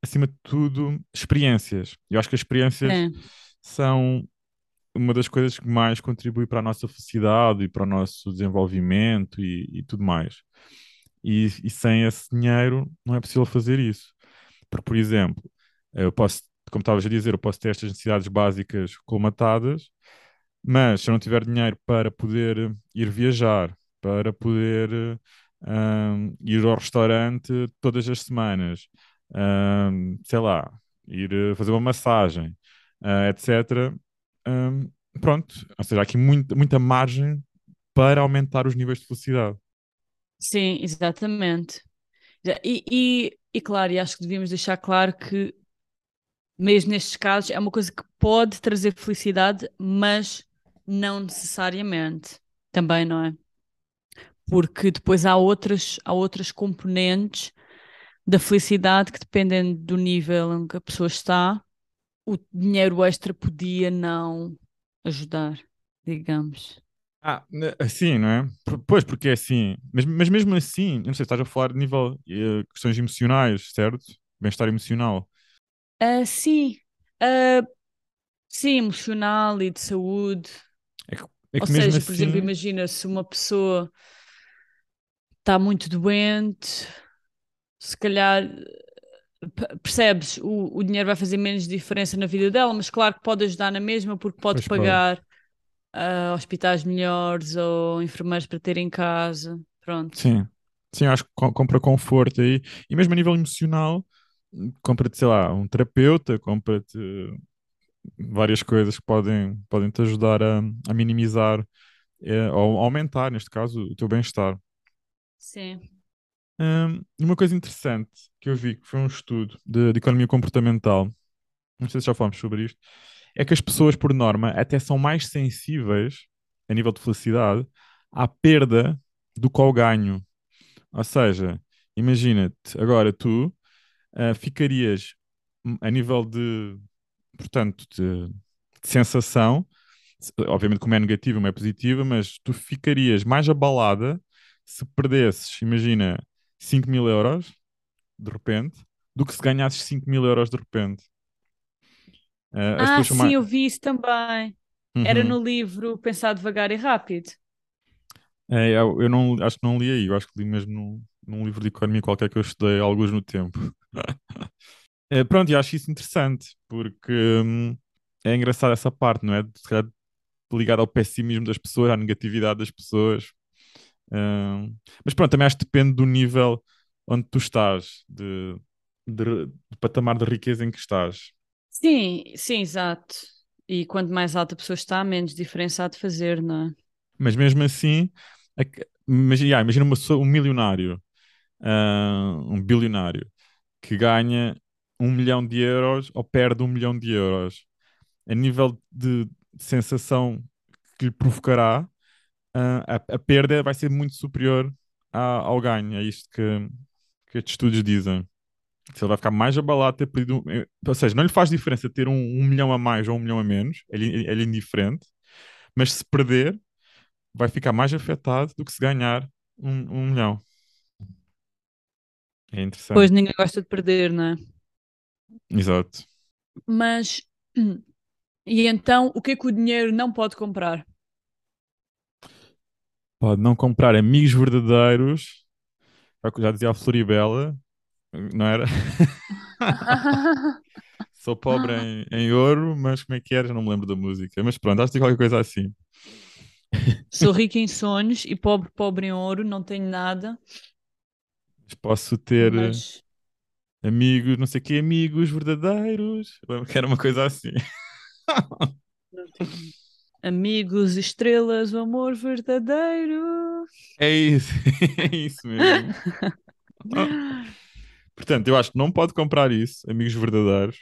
acima 0.02 0.28
de 0.28 0.36
tudo, 0.44 1.00
experiências. 1.14 1.98
Eu 2.10 2.20
acho 2.20 2.30
que 2.30 2.36
as 2.36 2.42
experiências 2.42 2.92
sim, 2.94 3.14
são 3.62 4.28
uma 4.96 5.14
das 5.14 5.28
coisas 5.28 5.60
que 5.60 5.68
mais 5.68 6.02
contribui 6.02 6.48
para 6.48 6.60
a 6.60 6.62
nossa 6.64 6.88
felicidade 6.88 7.64
e 7.64 7.70
para 7.70 7.84
o 7.84 7.86
nosso 7.86 8.32
desenvolvimento 8.32 9.42
e, 9.42 9.70
e 9.74 9.84
tudo 9.84 10.04
mais. 10.04 10.38
E, 11.24 11.46
e 11.64 11.70
sem 11.70 12.04
esse 12.04 12.30
dinheiro 12.32 12.92
não 13.06 13.16
é 13.16 13.22
possível 13.22 13.46
fazer 13.46 13.80
isso. 13.80 14.14
Porque, 14.70 14.84
por 14.84 14.98
exemplo, 14.98 15.44
eu 15.94 16.12
posso, 16.12 16.42
como 16.72 16.82
estavas 16.82 17.06
a 17.06 17.10
dizer, 17.10 17.34
eu 17.34 17.38
posso 17.40 17.60
ter 17.60 17.70
estas 17.70 17.90
necessidades 17.90 18.28
básicas 18.28 18.98
colmatadas, 19.06 19.90
mas 20.64 21.02
se 21.02 21.10
eu 21.10 21.14
não 21.14 21.20
tiver 21.20 21.44
dinheiro 21.46 21.78
para 21.86 22.12
poder 22.12 22.76
ir 22.96 23.10
viajar, 23.10 23.76
para 24.02 24.32
poder 24.34 25.20
hum, 25.68 26.36
ir 26.42 26.66
ao 26.66 26.76
restaurante 26.76 27.52
todas 27.82 28.08
as 28.10 28.22
semanas, 28.22 28.88
hum, 29.36 30.20
sei 30.24 30.40
lá, 30.40 30.72
ir 31.08 31.32
eh, 31.34 31.56
fazer 31.56 31.72
uma 31.72 31.80
massagem, 31.82 32.56
ah, 33.02 33.30
etc. 33.30 33.94
hum, 34.48 34.90
pronto, 35.22 35.66
ou 35.78 35.84
seja, 35.84 36.02
há 36.02 36.04
aqui 36.04 36.18
muita, 36.18 36.56
muita 36.56 36.80
margem 36.80 37.44
para 37.94 38.22
aumentar 38.22 38.68
os 38.68 38.76
níveis 38.76 39.00
de 39.00 39.08
felicidade. 39.08 39.58
sim, 40.40 40.80
exatamente. 40.82 41.82
E, 42.64 42.84
e, 42.92 43.40
e 43.54 43.62
claro, 43.62 43.94
e 43.94 44.00
acho 44.00 44.18
que 44.18 44.24
devíamos 44.24 44.50
deixar 44.52 44.78
claro 44.78 45.16
que, 45.18 45.56
mesmo 46.58 46.92
nestes 46.92 47.18
casos, 47.18 47.52
é 47.52 47.60
uma 47.60 47.72
coisa 47.72 47.92
que 47.92 48.04
pode 48.20 48.62
trazer 48.62 48.94
felicidade, 48.96 49.70
mas 49.78 50.46
não 50.88 51.20
necessariamente. 51.22 52.40
Também, 52.72 53.06
não 53.06 53.26
é? 53.26 53.36
Porque 54.48 54.92
depois 54.92 55.26
há 55.26 55.36
outras, 55.36 56.00
há 56.06 56.14
outras 56.14 56.52
componentes 56.52 57.52
da 58.28 58.40
felicidade 58.40 59.12
que 59.12 59.20
dependem 59.20 59.76
do 59.76 59.98
nível 59.98 60.54
em 60.54 60.68
que 60.68 60.78
a 60.78 60.82
pessoa 60.82 61.08
está, 61.08 61.64
o 62.26 62.38
dinheiro 62.54 63.04
extra 63.06 63.34
podia 63.34 63.92
não 63.92 64.58
ajudar, 65.06 65.60
digamos. 66.06 66.82
Ah, 67.22 67.46
ne- 67.50 67.74
assim, 67.80 68.18
não 68.20 68.28
é? 68.28 68.50
Pois, 68.86 69.04
porque 69.04 69.30
é 69.30 69.32
assim. 69.34 69.76
Mas, 69.94 70.04
mas 70.06 70.28
mesmo 70.30 70.56
assim, 70.56 70.98
eu 70.98 71.04
não 71.08 71.14
sei, 71.14 71.24
estás 71.24 71.40
a 71.40 71.46
falar 71.46 71.72
de 71.72 71.80
nível 71.80 72.20
eh, 72.30 72.64
questões 72.72 72.98
emocionais, 72.98 73.72
certo? 73.74 74.04
Bem-estar 74.42 74.68
emocional. 74.68 75.30
Ah, 76.00 76.26
sim, 76.26 76.78
Ah, 77.20 77.62
sim, 78.50 78.78
emocional 78.80 79.62
e 79.62 79.72
de 79.72 79.80
saúde. 79.82 80.52
É 81.54 81.60
Ou 81.60 81.68
seja, 81.68 82.02
por 82.02 82.14
exemplo, 82.14 82.38
assim, 82.38 82.40
imagina 82.40 82.88
se 82.88 83.08
uma 83.08 83.24
pessoa 83.24 83.92
está 85.40 85.60
muito 85.60 85.90
doente, 85.90 86.88
se 87.80 87.98
calhar 87.98 88.44
percebes, 89.82 90.38
o, 90.38 90.70
o 90.78 90.84
dinheiro 90.84 91.08
vai 91.08 91.16
fazer 91.16 91.38
menos 91.38 91.68
diferença 91.68 92.18
na 92.18 92.26
vida 92.26 92.50
dela, 92.52 92.74
mas 92.74 92.90
claro 92.90 93.16
que 93.16 93.22
pode 93.22 93.44
ajudar 93.46 93.72
na 93.72 93.80
mesma 93.80 94.18
porque 94.18 94.40
pode 94.40 94.62
pois 94.62 94.68
pode. 94.70 95.02
pagar 95.02 95.22
ah, 95.94 96.34
hospitais 96.36 96.84
melhores 96.84 97.56
ou 97.56 98.04
enfermeiros 98.04 98.48
para 98.48 98.60
ter 98.60 98.78
em 98.78 98.90
casa. 98.90 99.60
Pronto. 99.82 100.18
Sim. 100.18 100.48
Sim, 100.94 101.06
acho 101.08 101.24
que 101.26 101.32
co- 101.36 101.52
compra 101.54 101.80
conforto 101.80 102.42
aí. 102.42 102.62
E 102.90 102.96
mesmo 102.96 103.14
a 103.14 103.16
nível 103.16 103.34
emocional, 103.36 104.06
compra-te, 104.84 105.18
sei 105.18 105.28
lá, 105.28 105.52
um 105.54 105.68
terapeuta, 105.68 106.38
compra-te 106.40 106.98
várias 108.18 108.64
coisas 108.64 108.98
que 108.98 109.06
podem, 109.06 109.58
podem 109.70 109.90
te 109.90 110.02
ajudar 110.02 110.42
a, 110.44 110.60
a 110.90 110.94
minimizar 110.94 111.66
eh, 112.22 112.50
ou 112.52 112.80
aumentar, 112.80 113.32
neste 113.32 113.50
caso, 113.50 113.82
o 113.82 113.96
teu 113.96 114.08
bem-estar. 114.08 114.58
Sim. 115.38 115.82
E 117.20 117.24
uma 117.24 117.36
coisa 117.36 117.56
interessante 117.56 118.10
que 118.40 118.50
eu 118.50 118.56
vi, 118.56 118.76
que 118.76 118.88
foi 118.88 119.00
um 119.00 119.08
estudo 119.08 119.58
de, 119.66 119.94
de 119.94 119.98
economia 119.98 120.28
comportamental, 120.28 121.10
não 121.80 121.90
sei 121.90 122.02
se 122.02 122.08
já 122.08 122.14
falamos 122.14 122.38
sobre 122.38 122.66
isto, 122.66 122.80
é 123.36 123.46
que 123.46 123.54
as 123.54 123.62
pessoas, 123.62 123.96
por 123.96 124.14
norma, 124.14 124.50
até 124.52 124.80
são 124.80 124.98
mais 124.98 125.28
sensíveis, 125.28 126.28
a 126.70 126.74
nível 126.74 126.92
de 126.92 127.02
felicidade, 127.02 127.68
à 128.12 128.28
perda 128.28 129.00
do 129.36 129.50
que 129.50 129.62
ao 129.62 129.74
ganho. 129.74 130.26
Ou 130.92 131.04
seja, 131.04 131.62
imagina-te, 131.96 132.80
agora 132.80 133.14
tu 133.14 133.48
uh, 134.14 134.36
ficarias 134.36 135.16
hum, 135.66 135.78
a 135.82 135.92
nível 135.92 136.26
de, 136.26 136.78
portanto, 137.38 137.86
de, 137.92 138.28
de, 138.28 138.34
sensação, 138.84 139.66
obviamente 140.48 140.80
como 140.80 140.96
é 140.96 141.00
negativa, 141.00 141.40
não 141.40 141.48
é 141.48 141.52
positiva, 141.52 142.04
mas 142.04 142.38
tu 142.44 142.54
ficarias 142.54 143.24
mais 143.24 143.50
abalada 143.50 144.22
se 144.66 144.86
perdesses, 144.86 145.62
imagina, 145.62 146.18
5 146.60 146.90
mil 146.90 147.08
euros, 147.08 147.54
de 148.18 148.32
repente, 148.32 148.86
do 149.16 149.26
que 149.26 149.34
se 149.34 149.42
ganhasses 149.42 149.82
5 149.84 150.10
mil 150.10 150.24
euros 150.26 150.50
de 150.50 150.58
repente. 150.58 151.04
Uh, 152.54 152.78
ah, 152.80 153.04
sim, 153.04 153.16
mais... 153.16 153.34
eu 153.34 153.42
vi 153.42 153.66
isso 153.66 153.80
também. 153.82 154.56
Uhum. 154.96 155.06
Era 155.06 155.24
no 155.24 155.44
livro 155.44 155.98
Pensar 155.98 156.34
Devagar 156.34 156.72
e 156.72 156.76
Rápido. 156.76 157.32
É, 158.50 158.70
eu, 158.70 159.02
eu 159.02 159.10
não, 159.10 159.36
acho 159.42 159.58
que 159.58 159.66
não 159.66 159.78
li 159.78 159.90
aí, 159.90 160.06
eu 160.06 160.16
acho 160.16 160.28
que 160.28 160.34
li 160.38 160.46
mesmo 160.46 160.72
num, 160.72 161.04
num 161.26 161.46
livro 161.46 161.62
de 161.62 161.70
economia 161.70 162.02
qualquer 162.02 162.30
que 162.30 162.38
eu 162.38 162.42
estudei 162.42 162.80
alguns 162.80 163.12
no 163.12 163.22
tempo. 163.22 163.60
é, 165.20 165.24
pronto, 165.24 165.52
e 165.52 165.56
acho 165.56 165.76
isso 165.76 165.92
interessante, 165.92 166.56
porque 166.68 167.12
hum, 167.12 167.78
é 168.24 168.36
engraçado 168.36 168.74
essa 168.74 168.92
parte, 168.92 169.26
não 169.26 169.34
é? 169.36 169.44
Ligado 170.52 170.80
ao 170.82 170.88
pessimismo 170.88 171.46
das 171.46 171.58
pessoas, 171.58 171.92
à 171.92 171.98
negatividade 171.98 172.60
das 172.60 172.72
pessoas. 172.72 173.32
Hum, 174.12 174.76
mas 175.06 175.14
pronto, 175.14 175.32
também 175.32 175.46
acho 175.46 175.58
que 175.58 175.66
depende 175.66 175.94
do 175.94 176.06
nível 176.06 176.64
onde 177.08 177.28
tu 177.30 177.38
estás, 177.38 178.04
de, 178.08 178.56
de, 179.08 179.24
do 179.46 179.78
patamar 179.80 180.18
de 180.18 180.26
riqueza 180.26 180.64
em 180.66 180.72
que 180.72 180.78
estás. 180.78 181.32
Sim, 181.70 182.24
sim, 182.36 182.62
exato. 182.62 183.16
E 183.68 183.86
quanto 183.86 184.12
mais 184.14 184.36
alta 184.36 184.54
a 184.54 184.58
pessoa 184.58 184.76
está, 184.76 185.04
menos 185.04 185.34
diferença 185.34 185.86
há 185.86 185.88
de 185.88 185.98
fazer, 185.98 186.42
não 186.42 186.68
é? 186.68 186.76
Mas 187.18 187.36
mesmo 187.36 187.64
assim, 187.64 188.12
imagina, 189.08 189.62
imagina 189.62 189.86
uma, 189.86 189.96
um 190.18 190.26
milionário, 190.26 191.02
uh, 191.62 192.54
um 192.54 192.62
bilionário, 192.62 193.30
que 193.82 193.98
ganha 193.98 194.56
um 195.04 195.12
milhão 195.12 195.46
de 195.46 195.60
euros 195.60 196.10
ou 196.14 196.24
perde 196.24 196.64
um 196.64 196.68
milhão 196.68 196.98
de 196.98 197.12
euros. 197.12 197.66
A 198.28 198.34
nível 198.34 198.82
de, 198.90 199.28
sensação 199.60 200.42
que 200.98 201.06
lhe 201.06 201.12
provocará, 201.12 201.88
uh, 202.56 202.84
a, 202.88 202.96
a, 202.96 203.20
perda 203.20 203.62
vai 203.62 203.74
ser 203.74 203.90
muito 203.90 204.16
superior 204.16 204.74
a, 205.12 205.20
ao 205.20 205.60
ganho. 205.60 205.96
É 205.96 206.02
isto 206.02 206.30
que, 206.30 206.42
que 207.30 207.38
estes 207.38 207.54
estudos 207.54 207.84
dizem. 207.84 208.28
Se 208.96 209.04
ele 209.04 209.10
vai 209.10 209.18
ficar 209.18 209.32
mais 209.32 209.58
abalado 209.58 209.98
ter 209.98 210.08
perdido. 210.08 210.44
Eh, 210.50 210.68
ou 210.88 210.96
seja, 210.96 211.16
não 211.16 211.24
lhe 211.24 211.30
faz 211.30 211.50
diferença 211.50 211.90
ter 211.90 212.08
um, 212.08 212.14
um 212.14 212.44
milhão 212.44 212.72
a 212.72 212.78
mais 212.78 213.08
ou 213.08 213.18
um 213.18 213.20
milhão 213.20 213.40
a 213.40 213.44
menos, 213.44 213.84
ele 213.90 214.26
é 214.28 214.34
indiferente, 214.34 215.06
mas 215.76 215.94
se 215.94 216.06
perder, 216.06 216.60
vai 217.34 217.48
ficar 217.50 217.74
mais 217.74 217.94
afetado 217.94 218.54
do 218.58 218.66
que 218.66 218.72
se 218.72 218.80
ganhar 218.80 219.28
um, 219.58 219.72
um 219.72 220.08
milhão. 220.08 220.42
É 222.52 222.62
interessante. 222.62 222.96
Pois 222.96 223.10
ninguém 223.10 223.34
gosta 223.38 223.62
de 223.62 223.68
perder, 223.68 224.12
não 224.12 224.24
é? 224.24 224.53
Exato. 225.50 226.06
Mas. 226.68 227.22
E 228.46 228.68
então, 228.68 229.10
o 229.16 229.22
que 229.22 229.32
é 229.32 229.36
que 229.38 229.48
o 229.48 229.52
dinheiro 229.52 229.94
não 229.94 230.12
pode 230.12 230.36
comprar? 230.36 230.86
Pode 233.18 233.42
não 233.42 233.56
comprar 233.56 233.96
amigos 233.96 234.34
verdadeiros. 234.34 235.46
Já 236.38 236.52
dizia 236.52 236.70
a 236.70 236.74
Floribela, 236.74 237.58
não 238.34 238.46
era? 238.46 238.66
Sou 241.14 241.38
pobre 241.38 241.72
em, 241.72 242.06
em, 242.12 242.34
ouro, 242.34 242.76
mas 242.76 243.02
como 243.02 243.16
é 243.16 243.22
que 243.22 243.34
era? 243.34 243.48
Já 243.48 243.54
não 243.54 243.62
me 243.62 243.70
lembro 243.70 243.88
da 243.88 243.96
música. 243.96 244.44
Mas 244.44 244.58
pronto, 244.58 244.82
acho 244.82 244.92
que 244.92 245.00
qualquer 245.00 245.16
coisa 245.16 245.40
assim. 245.40 245.74
Sou 247.10 247.32
rico 247.32 247.58
em 247.58 247.68
sonhos 247.68 248.26
e 248.26 248.36
pobre, 248.36 248.70
pobre 248.76 249.08
em 249.08 249.14
ouro, 249.14 249.46
não 249.46 249.64
tenho 249.64 249.88
nada. 249.88 250.38
Mas 251.64 251.74
posso 251.76 252.18
ter 252.18 252.52
mas... 252.52 253.03
amigos, 253.84 254.38
não 254.38 254.48
sei 254.48 254.60
o 254.60 254.64
que, 254.64 254.80
amigos 254.80 255.30
verdadeiros. 255.30 256.40
Lembro 256.48 256.66
que 256.66 256.78
era 256.78 256.88
uma 256.88 256.98
coisa 256.98 257.26
assim. 257.26 257.52
Amigos, 260.24 260.96
estrelas, 260.96 261.74
o 261.74 261.80
amor 261.80 262.16
verdadeiro. 262.16 263.66
É 264.00 264.10
isso, 264.10 264.54
é 264.98 265.14
isso 265.14 265.46
mesmo. 265.46 265.94
Portanto, 268.16 268.48
eu 268.48 268.56
acho 268.56 268.72
que 268.72 268.78
não 268.78 268.90
pode 268.90 269.14
comprar 269.14 269.52
isso, 269.52 269.90
amigos 269.92 270.14
verdadeiros. 270.14 270.78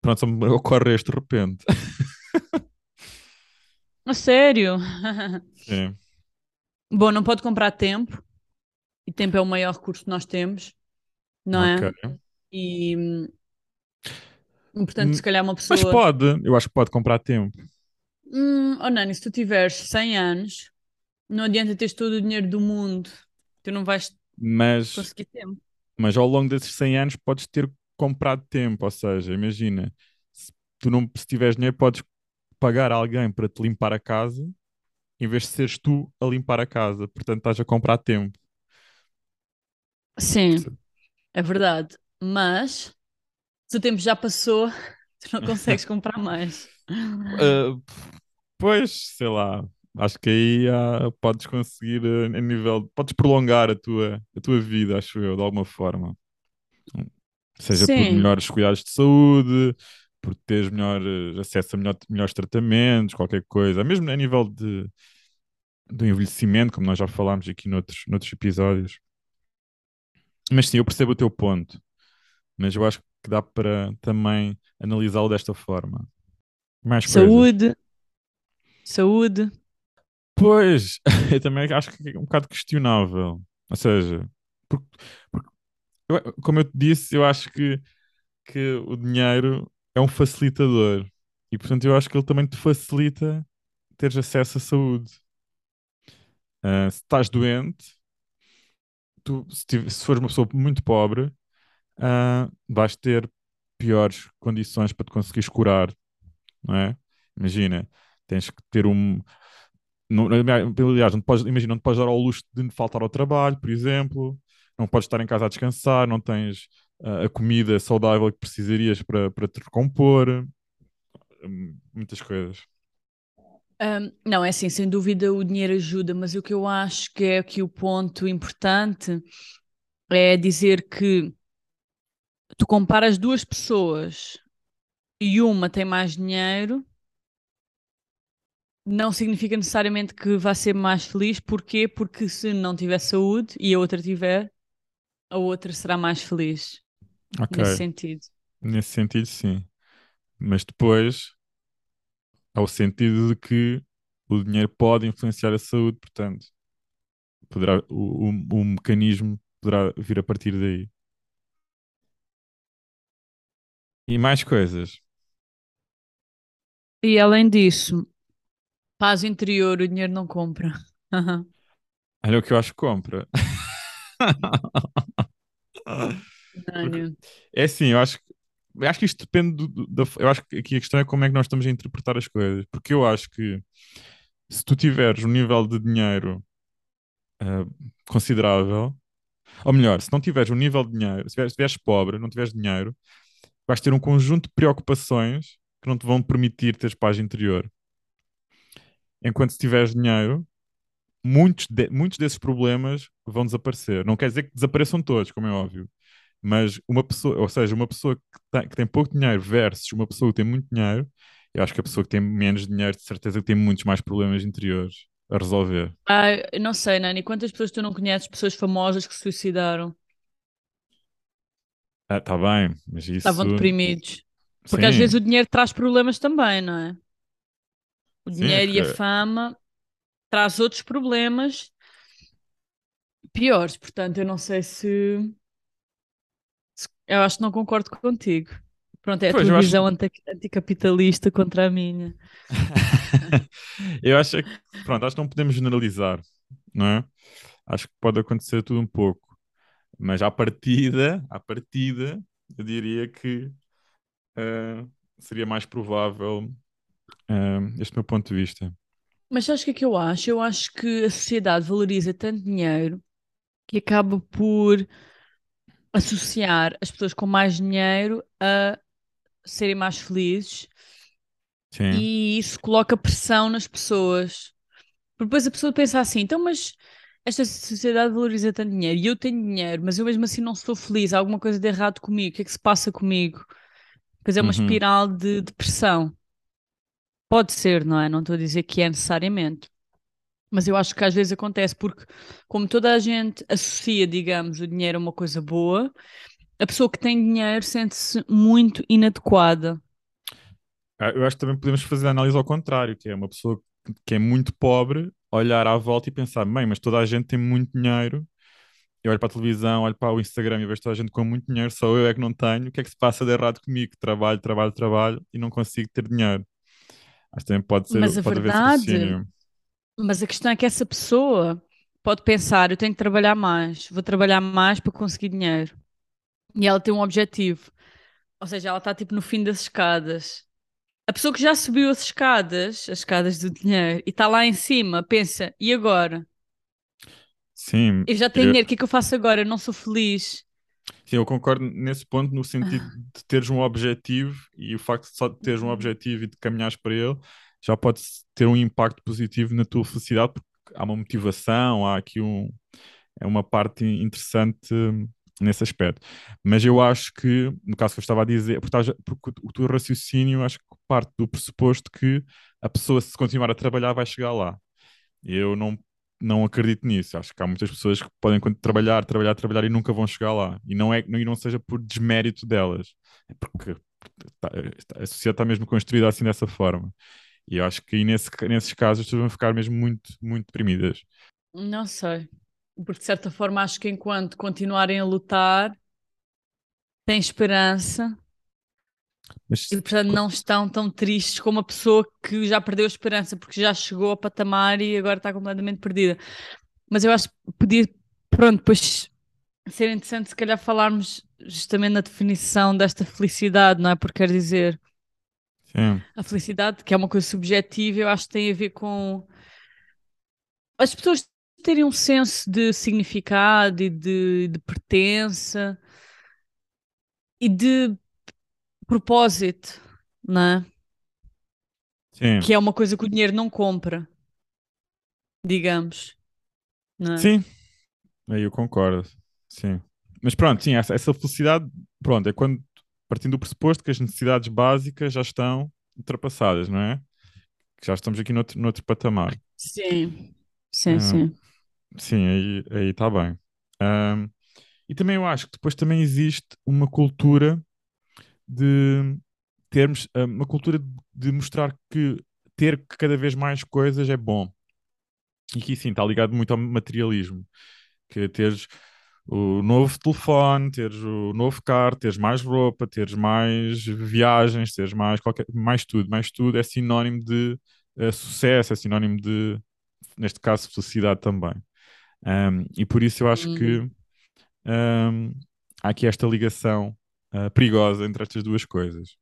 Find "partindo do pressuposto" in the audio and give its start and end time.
433.08-433.84